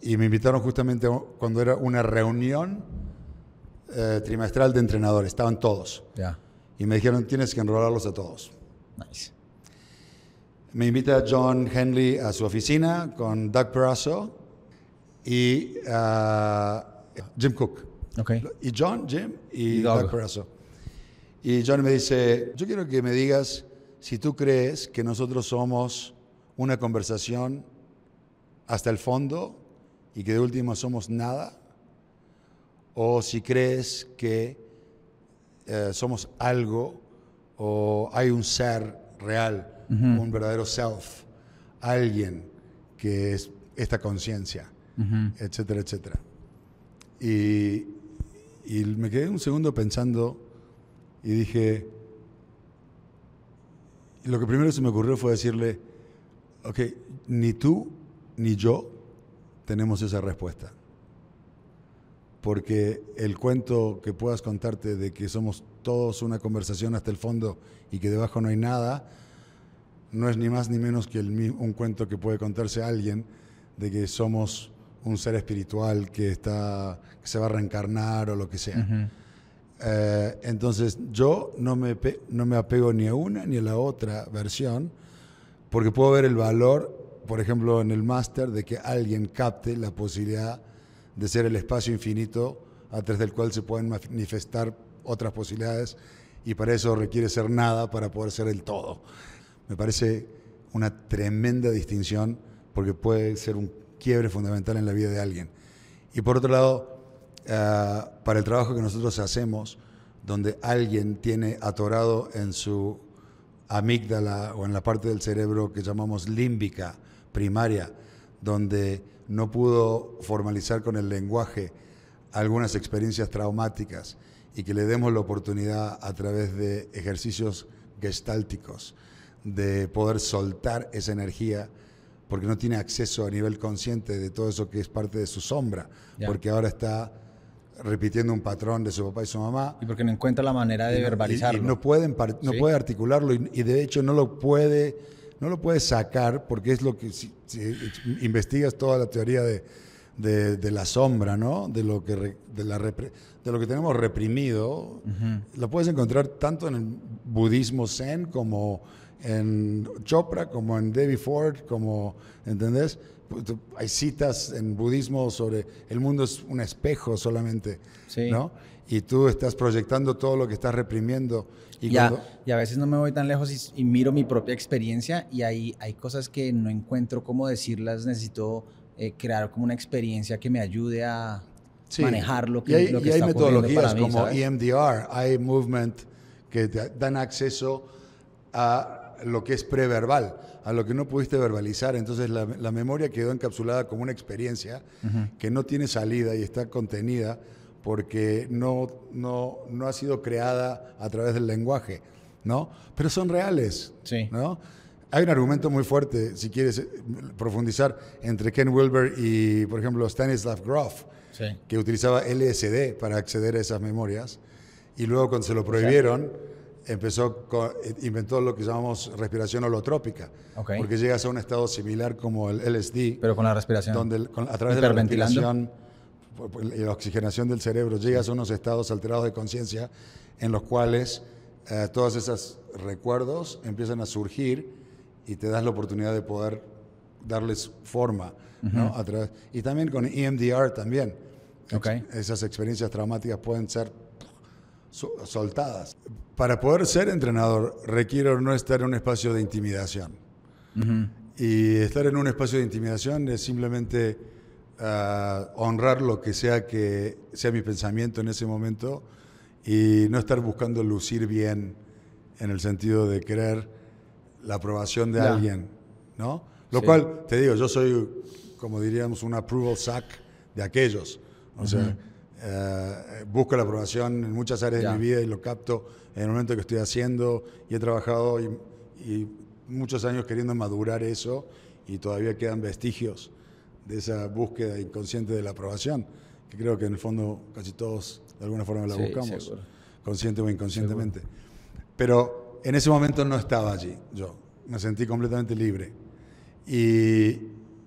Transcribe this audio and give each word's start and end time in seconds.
y 0.00 0.16
me 0.16 0.26
invitaron 0.26 0.60
justamente 0.60 1.08
cuando 1.38 1.60
era 1.60 1.76
una 1.76 2.02
reunión 2.02 2.84
eh, 3.94 4.20
trimestral 4.24 4.72
de 4.72 4.80
entrenadores, 4.80 5.28
estaban 5.28 5.58
todos. 5.58 6.02
Ya. 6.14 6.38
Y 6.78 6.86
me 6.86 6.96
dijeron, 6.96 7.26
tienes 7.26 7.54
que 7.54 7.60
enrolarlos 7.60 8.06
a 8.06 8.12
todos. 8.12 8.52
Nice. 8.96 9.32
Me 10.72 10.86
invita 10.86 11.24
John 11.28 11.68
Henley 11.72 12.18
a 12.18 12.32
su 12.32 12.44
oficina 12.44 13.14
con 13.16 13.52
Doug 13.52 13.70
Perazzo 13.70 14.36
y 15.24 15.74
ah, 15.88 16.84
Jim 17.38 17.52
Cook. 17.52 17.93
Ok. 18.18 18.32
Y 18.62 18.72
John, 18.76 19.08
Jim 19.08 19.32
y, 19.52 19.78
Y 19.78 19.82
Doug. 19.82 20.10
Y 21.42 21.62
John 21.66 21.82
me 21.82 21.90
dice, 21.90 22.52
yo 22.56 22.66
quiero 22.66 22.86
que 22.88 23.02
me 23.02 23.12
digas 23.12 23.64
si 24.00 24.18
tú 24.18 24.34
crees 24.34 24.88
que 24.88 25.04
nosotros 25.04 25.46
somos 25.46 26.14
una 26.56 26.78
conversación 26.78 27.64
hasta 28.66 28.90
el 28.90 28.98
fondo 28.98 29.58
y 30.14 30.24
que 30.24 30.32
de 30.32 30.40
última 30.40 30.74
somos 30.74 31.10
nada, 31.10 31.58
o 32.94 33.20
si 33.20 33.40
crees 33.40 34.06
que 34.16 34.56
eh, 35.66 35.90
somos 35.92 36.28
algo 36.38 37.00
o 37.56 38.08
hay 38.12 38.30
un 38.30 38.44
ser 38.44 38.96
real, 39.18 39.70
un 39.88 40.30
verdadero 40.30 40.64
self, 40.64 41.24
alguien 41.80 42.50
que 42.96 43.34
es 43.34 43.50
esta 43.76 43.98
conciencia, 43.98 44.70
etcétera, 45.38 45.80
etcétera. 45.80 46.20
Y, 47.20 47.93
y 48.64 48.84
me 48.84 49.10
quedé 49.10 49.28
un 49.28 49.38
segundo 49.38 49.74
pensando 49.74 50.38
y 51.22 51.30
dije, 51.30 51.86
lo 54.24 54.40
que 54.40 54.46
primero 54.46 54.72
se 54.72 54.80
me 54.80 54.88
ocurrió 54.88 55.16
fue 55.16 55.32
decirle, 55.32 55.78
ok, 56.64 56.80
ni 57.28 57.52
tú 57.52 57.88
ni 58.36 58.56
yo 58.56 58.90
tenemos 59.64 60.02
esa 60.02 60.20
respuesta. 60.20 60.72
Porque 62.40 63.02
el 63.16 63.38
cuento 63.38 64.00
que 64.02 64.12
puedas 64.12 64.42
contarte 64.42 64.96
de 64.96 65.12
que 65.12 65.28
somos 65.28 65.64
todos 65.82 66.22
una 66.22 66.38
conversación 66.38 66.94
hasta 66.94 67.10
el 67.10 67.16
fondo 67.16 67.58
y 67.90 67.98
que 67.98 68.10
debajo 68.10 68.40
no 68.40 68.48
hay 68.48 68.56
nada, 68.56 69.08
no 70.12 70.28
es 70.28 70.36
ni 70.36 70.48
más 70.48 70.68
ni 70.68 70.78
menos 70.78 71.06
que 71.06 71.20
un 71.20 71.72
cuento 71.72 72.08
que 72.08 72.18
puede 72.18 72.38
contarse 72.38 72.82
a 72.82 72.88
alguien 72.88 73.24
de 73.76 73.90
que 73.90 74.06
somos 74.06 74.70
un 75.04 75.18
ser 75.18 75.34
espiritual 75.34 76.10
que, 76.10 76.30
está, 76.30 76.98
que 77.20 77.28
se 77.28 77.38
va 77.38 77.46
a 77.46 77.48
reencarnar 77.50 78.30
o 78.30 78.36
lo 78.36 78.48
que 78.48 78.58
sea. 78.58 79.10
Eh, 79.84 80.38
entonces 80.42 80.98
yo 81.10 81.52
no 81.58 81.76
me, 81.76 81.96
no 82.28 82.46
me 82.46 82.56
apego 82.56 82.92
ni 82.92 83.06
a 83.06 83.14
una 83.14 83.44
ni 83.44 83.58
a 83.58 83.62
la 83.62 83.76
otra 83.76 84.24
versión 84.32 84.90
porque 85.68 85.90
puedo 85.90 86.12
ver 86.12 86.24
el 86.24 86.36
valor, 86.36 87.22
por 87.26 87.40
ejemplo, 87.40 87.80
en 87.80 87.90
el 87.90 88.02
máster 88.02 88.50
de 88.50 88.64
que 88.64 88.78
alguien 88.78 89.26
capte 89.26 89.76
la 89.76 89.90
posibilidad 89.90 90.62
de 91.16 91.28
ser 91.28 91.46
el 91.46 91.56
espacio 91.56 91.92
infinito 91.92 92.64
a 92.90 93.02
través 93.02 93.18
del 93.18 93.32
cual 93.32 93.52
se 93.52 93.62
pueden 93.62 93.88
manifestar 93.88 94.76
otras 95.02 95.32
posibilidades 95.32 95.96
y 96.44 96.54
para 96.54 96.74
eso 96.74 96.94
requiere 96.94 97.28
ser 97.28 97.50
nada 97.50 97.90
para 97.90 98.10
poder 98.10 98.30
ser 98.30 98.48
el 98.48 98.62
todo. 98.62 99.02
Me 99.68 99.76
parece 99.76 100.28
una 100.72 101.08
tremenda 101.08 101.70
distinción 101.70 102.38
porque 102.72 102.94
puede 102.94 103.36
ser 103.36 103.56
un 103.56 103.70
quiebre 104.04 104.28
fundamental 104.28 104.76
en 104.76 104.84
la 104.84 104.92
vida 104.92 105.08
de 105.08 105.18
alguien. 105.18 105.48
Y 106.12 106.20
por 106.20 106.36
otro 106.36 106.52
lado, 106.52 106.98
eh, 107.46 108.00
para 108.22 108.38
el 108.38 108.44
trabajo 108.44 108.74
que 108.74 108.82
nosotros 108.82 109.18
hacemos, 109.18 109.78
donde 110.26 110.58
alguien 110.60 111.16
tiene 111.16 111.56
atorado 111.62 112.28
en 112.34 112.52
su 112.52 113.00
amígdala 113.66 114.54
o 114.56 114.66
en 114.66 114.74
la 114.74 114.82
parte 114.82 115.08
del 115.08 115.22
cerebro 115.22 115.72
que 115.72 115.82
llamamos 115.82 116.28
límbica 116.28 116.96
primaria, 117.32 117.90
donde 118.42 119.02
no 119.26 119.50
pudo 119.50 120.18
formalizar 120.20 120.82
con 120.82 120.96
el 120.96 121.08
lenguaje 121.08 121.72
algunas 122.32 122.74
experiencias 122.74 123.30
traumáticas 123.30 124.18
y 124.54 124.64
que 124.64 124.74
le 124.74 124.84
demos 124.84 125.14
la 125.14 125.20
oportunidad 125.20 125.98
a 126.02 126.12
través 126.12 126.54
de 126.54 126.90
ejercicios 126.92 127.66
gestálticos 128.02 128.94
de 129.44 129.88
poder 129.88 130.20
soltar 130.20 130.90
esa 130.92 131.12
energía 131.12 131.70
porque 132.34 132.48
no 132.48 132.58
tiene 132.58 132.74
acceso 132.74 133.24
a 133.26 133.30
nivel 133.30 133.60
consciente 133.60 134.18
de 134.18 134.28
todo 134.30 134.48
eso 134.48 134.68
que 134.68 134.80
es 134.80 134.88
parte 134.88 135.18
de 135.18 135.26
su 135.28 135.40
sombra, 135.40 135.88
porque 136.26 136.50
ahora 136.50 136.66
está 136.66 137.12
repitiendo 137.84 138.32
un 138.32 138.40
patrón 138.40 138.82
de 138.82 138.90
su 138.90 139.04
papá 139.06 139.22
y 139.22 139.26
su 139.26 139.38
mamá 139.38 139.76
Y 139.80 139.86
porque 139.86 140.02
no 140.02 140.10
encuentra 140.10 140.42
la 140.42 140.52
manera 140.52 140.88
de 140.88 140.94
y 140.94 140.96
no- 140.96 141.00
y- 141.06 141.10
verbalizarlo. 141.10 141.62
Y, 141.62 141.64
no, 141.64 141.80
pueden 141.80 142.16
no 142.42 142.50
Sí. 142.52 142.58
puede 142.58 142.74
articularlo 142.74 143.34
y, 143.34 143.62
de 143.62 143.82
hecho 143.84 144.02
no 144.02 144.12
lo 144.14 144.40
puede, 144.40 144.98
no 145.38 145.48
lo 145.48 145.62
puede 145.62 145.78
sacar 145.78 146.48
porque 146.48 146.72
es 146.72 146.82
lo 146.82 146.96
que 146.98 147.12
si, 147.12 147.32
si 147.46 147.60
investigas 148.22 148.74
toda 148.74 148.98
la 148.98 149.06
teoría 149.06 149.42
de, 149.42 149.62
de- 150.18 150.56
de 150.56 150.70
la 150.72 150.86
sombra, 150.86 151.36
¿no? 151.36 151.68
De 151.68 151.84
lo 151.84 152.04
que 152.04 152.16
re- 152.16 152.36
de, 152.52 152.64
la 152.64 152.80
repre- 152.80 153.12
de 153.44 153.52
lo 153.52 153.60
que 153.60 153.68
tenemos 153.68 153.94
reprimido, 153.96 155.00
lo 155.56 155.70
puedes 155.70 155.86
encontrar 155.86 156.26
tanto 156.26 156.66
en 156.66 156.74
el 156.74 156.84
budismo 157.26 157.86
zen 157.86 158.24
como 158.26 158.82
en 159.22 159.88
Chopra, 160.04 160.48
como 160.50 160.78
en 160.78 160.92
Debbie 160.92 161.16
Ford, 161.16 161.60
como, 161.66 162.14
¿entendés? 162.46 162.98
Pues, 163.28 163.44
Hay 163.76 163.88
citas 163.88 164.52
en 164.52 164.76
budismo 164.76 165.30
sobre 165.30 165.66
el 165.88 165.98
mundo 166.00 166.24
es 166.24 166.42
un 166.48 166.60
espejo 166.60 167.16
solamente, 167.16 167.78
Sí. 168.06 168.30
¿no? 168.30 168.50
Y 168.86 169.00
tú 169.00 169.28
estás 169.28 169.54
proyectando 169.54 170.16
todo 170.18 170.36
lo 170.36 170.46
que 170.46 170.52
estás 170.54 170.74
reprimiendo. 170.74 171.46
Y 171.80 171.88
Y 171.88 171.96
a, 171.96 172.08
cuando- 172.10 172.26
y 172.44 172.50
a 172.50 172.56
veces 172.56 172.76
no 172.76 172.86
me 172.86 172.98
voy 172.98 173.12
tan 173.12 173.26
lejos 173.28 173.50
y, 173.50 173.80
y 173.80 173.84
miro 173.84 174.12
mi 174.12 174.24
propia 174.24 174.52
experiencia 174.54 175.26
y 175.32 175.40
ahí 175.42 175.74
hay 175.78 175.94
cosas 175.94 176.28
que 176.28 176.52
no 176.52 176.68
encuentro 176.68 177.24
cómo 177.24 177.48
decirlas. 177.48 178.04
Necesito 178.04 178.64
eh, 178.98 179.14
crear 179.16 179.50
como 179.50 179.64
una 179.64 179.74
experiencia 179.74 180.38
que 180.38 180.50
me 180.50 180.60
ayude 180.60 181.02
a 181.04 181.42
Sí. 181.88 182.02
manejar 182.02 182.48
lo 182.48 182.62
que, 182.62 182.72
y 182.72 182.74
hay, 182.74 182.88
lo 182.88 183.00
que 183.00 183.08
y 183.08 183.12
hay 183.12 183.20
está 183.20 183.30
ocurriendo 183.30 183.60
metodologías 183.62 183.94
mí, 183.94 184.00
como 184.02 184.18
¿sabes? 184.18 184.36
EMDR, 184.38 185.06
hay 185.10 185.38
movement 185.38 185.94
que 186.50 186.68
te 186.68 186.88
dan 186.90 187.16
acceso 187.16 187.86
a 188.52 189.03
lo 189.24 189.42
que 189.44 189.54
es 189.54 189.64
preverbal, 189.64 190.36
a 190.64 190.72
lo 190.72 190.84
que 190.84 190.94
no 190.94 191.06
pudiste 191.08 191.36
verbalizar. 191.36 191.96
Entonces 191.96 192.30
la, 192.30 192.44
la 192.44 192.70
memoria 192.72 193.08
quedó 193.08 193.32
encapsulada 193.32 193.86
como 193.88 194.02
una 194.02 194.12
experiencia 194.12 194.82
que 195.38 195.50
no 195.50 195.64
tiene 195.64 195.86
salida 195.88 196.34
y 196.34 196.42
está 196.42 196.66
contenida 196.66 197.38
porque 197.82 198.46
no, 198.50 198.86
no, 199.12 199.58
no 199.68 199.86
ha 199.86 199.92
sido 199.92 200.22
creada 200.22 200.94
a 200.98 201.10
través 201.10 201.34
del 201.34 201.46
lenguaje, 201.46 202.00
¿no? 202.44 202.70
Pero 202.94 203.10
son 203.10 203.28
reales, 203.28 203.92
Sí. 204.04 204.28
¿no? 204.32 204.58
Hay 205.10 205.22
un 205.22 205.28
argumento 205.30 205.70
muy 205.70 205.84
fuerte, 205.84 206.36
si 206.36 206.50
quieres 206.50 206.78
eh, 206.78 206.88
profundizar, 207.36 207.96
entre 208.22 208.50
Ken 208.50 208.68
Wilber 208.70 209.12
y, 209.16 209.64
por 209.66 209.78
ejemplo, 209.78 210.06
Stanislav 210.08 210.62
Grof, 210.64 211.04
Sí. 211.30 211.44
que 211.68 211.76
utilizaba 211.78 212.22
LSD 212.26 212.94
para 212.98 213.16
acceder 213.18 213.54
a 213.56 213.60
esas 213.60 213.80
memorias. 213.80 214.38
Y 214.96 215.06
luego 215.06 215.28
cuando 215.28 215.46
se 215.46 215.52
lo 215.54 215.64
prohibieron, 215.64 216.32
empezó 216.86 217.46
con- 217.46 217.72
inventó 218.02 218.40
lo 218.40 218.54
que 218.54 218.62
llamamos 218.62 219.10
respiración 219.16 219.64
holotrópica, 219.64 220.30
Ok. 220.56 220.72
porque 220.78 220.96
llegas 220.98 221.24
a 221.24 221.28
un 221.28 221.38
estado 221.38 221.66
similar 221.68 222.16
como 222.16 222.50
el 222.50 222.60
LSD, 222.60 223.18
Pero 223.20 223.34
con 223.36 223.44
la 223.44 223.54
respiración. 223.54 223.94
donde 223.94 224.26
con- 224.28 224.48
a 224.48 224.58
través 224.58 224.76
de 224.76 224.82
la 224.82 224.92
respiración 224.92 225.70
y 226.74 226.78
la 226.78 226.90
oxigenación 226.92 227.48
del 227.48 227.60
cerebro 227.60 227.96
llegas 227.96 228.28
a 228.28 228.32
unos 228.32 228.50
estados 228.50 228.90
alterados 228.90 229.24
de 229.24 229.32
conciencia 229.32 229.90
en 230.40 230.50
los 230.52 230.62
cuales 230.62 231.22
eh, 231.70 231.88
todos 231.92 232.14
esos 232.16 232.58
recuerdos 232.74 233.58
empiezan 233.64 234.00
a 234.02 234.06
surgir 234.06 234.68
y 235.26 235.36
te 235.36 235.48
das 235.48 235.64
la 235.64 235.70
oportunidad 235.70 236.12
de 236.12 236.20
poder 236.20 236.62
darles 237.26 237.70
forma, 237.84 238.34
¿no? 238.60 238.94
A 238.94 239.02
través- 239.04 239.30
y 239.52 239.62
también 239.62 239.90
con 239.90 240.04
EMDR 240.04 240.70
también. 240.74 241.14
Ex- 241.70 242.14
Esas 242.14 242.42
experiencias 242.42 242.90
traumáticas 242.90 243.38
pueden 243.38 243.66
ser 243.70 243.90
soltadas. 245.24 245.96
Para 246.36 246.60
poder 246.60 246.86
ser 246.86 247.08
entrenador 247.08 247.76
requiero 247.86 248.40
no 248.40 248.54
estar 248.54 248.80
en 248.80 248.86
un 248.86 248.94
espacio 248.94 249.32
de 249.34 249.40
intimidación. 249.40 250.12
Ujú. 250.76 251.08
Y 251.36 251.76
estar 251.76 252.06
en 252.06 252.16
un 252.16 252.26
espacio 252.28 252.58
de 252.58 252.64
intimidación 252.64 253.28
es 253.28 253.42
simplemente 253.42 254.16
ah, 254.78 255.50
honrar 255.56 256.00
lo 256.00 256.20
que 256.20 256.32
sea 256.32 256.66
que 256.66 257.18
sea 257.32 257.50
mi 257.50 257.62
pensamiento 257.62 258.20
en 258.20 258.28
ese 258.28 258.46
momento 258.46 259.02
y 259.66 260.06
no 260.10 260.18
estar 260.18 260.40
buscando 260.40 260.82
lucir 260.84 261.26
bien 261.26 261.74
en 262.38 262.50
el 262.50 262.60
sentido 262.60 263.08
de 263.08 263.20
querer 263.20 263.68
la 264.44 264.56
aprobación 264.56 265.10
de 265.10 265.20
alguien, 265.20 265.68
¿no? 266.18 266.44
Lo 266.70 266.80
Sí. 266.80 266.86
cual, 266.86 267.22
te 267.28 267.40
digo, 267.40 267.54
yo 267.54 267.68
soy, 267.68 268.08
como 268.58 268.80
diríamos, 268.80 269.22
un 269.22 269.34
approval 269.34 269.76
sack 269.76 270.04
de 270.54 270.62
aquellos. 270.62 271.20
O 271.56 271.66
sea, 271.66 271.96
eh, 272.46 273.24
busco 273.32 273.56
la 273.56 273.62
aprobación 273.62 274.22
en 274.24 274.32
muchas 274.32 274.62
áreas 274.62 274.82
Ya. 274.82 274.92
de 274.92 274.98
mi 274.98 275.04
vida 275.06 275.20
y 275.20 275.26
lo 275.26 275.40
capto 275.40 275.86
en 276.14 276.22
el 276.24 276.28
momento 276.28 276.54
que 276.54 276.60
estoy 276.60 276.78
haciendo 276.78 277.44
y 277.70 277.74
he 277.74 277.78
trabajado 277.78 278.38
y, 278.40 278.44
y 279.04 279.26
muchos 279.68 280.04
años 280.04 280.26
queriendo 280.26 280.54
madurar 280.54 281.02
eso 281.02 281.46
y 281.88 281.98
todavía 281.98 282.36
quedan 282.36 282.60
vestigios 282.60 283.30
de 283.86 283.98
esa 283.98 284.26
búsqueda 284.28 284.78
inconsciente 284.78 285.32
de 285.32 285.42
la 285.42 285.50
aprobación, 285.50 286.06
que 286.50 286.56
creo 286.56 286.78
que 286.78 286.84
en 286.86 286.92
el 286.94 286.98
fondo 286.98 287.40
casi 287.54 287.72
todos 287.72 288.22
de 288.38 288.44
alguna 288.44 288.64
forma 288.64 288.86
la 288.86 288.94
Sí, 288.96 289.02
buscamos, 289.02 289.44
seguro. 289.44 289.62
consciente 290.04 290.40
o 290.42 290.50
inconscientemente. 290.50 291.20
Pero 291.96 292.60
en 292.64 292.74
ese 292.74 292.90
momento 292.90 293.24
no 293.24 293.36
estaba 293.36 293.72
allí 293.72 293.96
yo, 294.12 294.36
me 294.68 294.78
sentí 294.78 295.06
completamente 295.06 295.54
libre. 295.56 295.92
Y, 296.66 297.40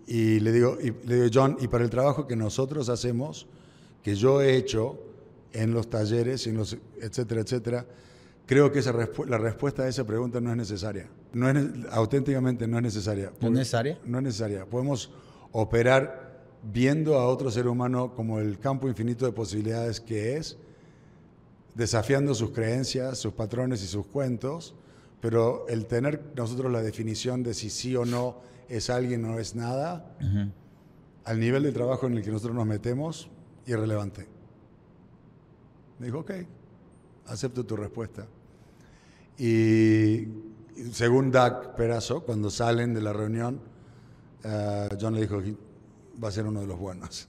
y 0.08 0.39
le, 0.39 0.51
digo, 0.51 0.78
y 0.82 0.93
le 1.08 1.16
digo, 1.16 1.28
John, 1.34 1.58
y 1.60 1.68
para 1.68 1.84
el 1.84 1.89
trabajo 1.89 2.28
que 2.28 2.36
nosotros 2.36 2.89
hacemos, 2.89 3.47
que 4.08 4.16
yo 4.16 4.41
he 4.41 4.55
hecho 4.55 4.97
en 5.51 5.74
los 5.74 5.89
talleres, 5.89 6.47
en 6.47 6.55
los, 6.55 6.78
etcétera, 7.01 7.41
etcétera, 7.41 7.86
creo 8.45 8.72
que 8.72 8.80
esa 8.80 8.93
respu- 8.93 9.26
la 9.26 9.38
respuesta 9.38 9.84
a 9.84 9.89
esa 9.89 10.05
pregunta 10.05 10.39
no 10.39 10.49
es 10.51 10.55
necesaria. 10.55 11.10
No 11.34 11.49
es, 11.49 11.58
auténticamente 11.91 12.70
no 12.70 12.78
es 12.78 12.84
necesaria. 12.84 13.34
¿No 13.41 13.47
es 13.47 13.53
necesaria? 13.53 13.99
No 14.05 14.20
es 14.20 14.24
necesaria. 14.24 14.66
Podemos 14.66 15.12
operar 15.51 16.45
viendo 16.64 17.20
a 17.20 17.28
otro 17.28 17.51
ser 17.51 17.68
humano 17.68 18.14
como 18.16 18.39
el 18.39 18.60
campo 18.60 18.88
infinito 18.88 19.26
de 19.26 19.34
posibilidades 19.34 19.99
que 19.99 20.38
es, 20.38 20.58
desafiando 21.76 22.34
sus 22.34 22.51
creencias, 22.51 23.18
sus 23.18 23.34
patrones 23.34 23.84
y 23.84 23.88
sus 23.88 24.05
cuentos, 24.08 24.74
pero 25.20 25.68
el 25.68 25.86
tener 25.86 26.32
nosotros 26.34 26.72
la 26.72 26.82
definición 26.82 27.43
de 27.43 27.53
si 27.53 27.70
sí 27.70 27.93
o 27.97 28.05
no 28.05 28.38
es 28.70 28.89
alguien 28.89 29.26
o 29.26 29.34
no 29.34 29.39
es 29.39 29.53
nada, 29.53 30.16
al 31.26 31.39
nivel 31.41 31.64
de 31.64 31.74
trabajo 31.74 32.08
en 32.08 32.14
el 32.16 32.24
que 32.24 32.32
nosotros 32.32 32.55
nos 32.55 32.66
metemos, 32.66 33.30
irrelevante. 33.68 34.28
Me 35.99 36.07
dijo, 36.07 36.20
ok, 36.20 36.32
acepto 37.28 37.65
tu 37.65 37.76
respuesta. 37.76 38.26
Y 39.38 40.28
según 40.91 41.32
Doug 41.32 41.76
Perazo, 41.76 42.22
cuando 42.24 42.49
salen 42.49 42.93
de 42.93 43.01
la 43.01 43.13
reunión, 43.13 43.61
eh, 44.43 44.89
John 44.99 45.13
le 45.13 45.22
dijo, 45.22 45.41
va 46.24 46.30
a 46.30 46.32
ser 46.32 46.45
uno 46.45 46.61
de 46.61 46.68
los 46.68 46.80
buenos. 46.80 47.28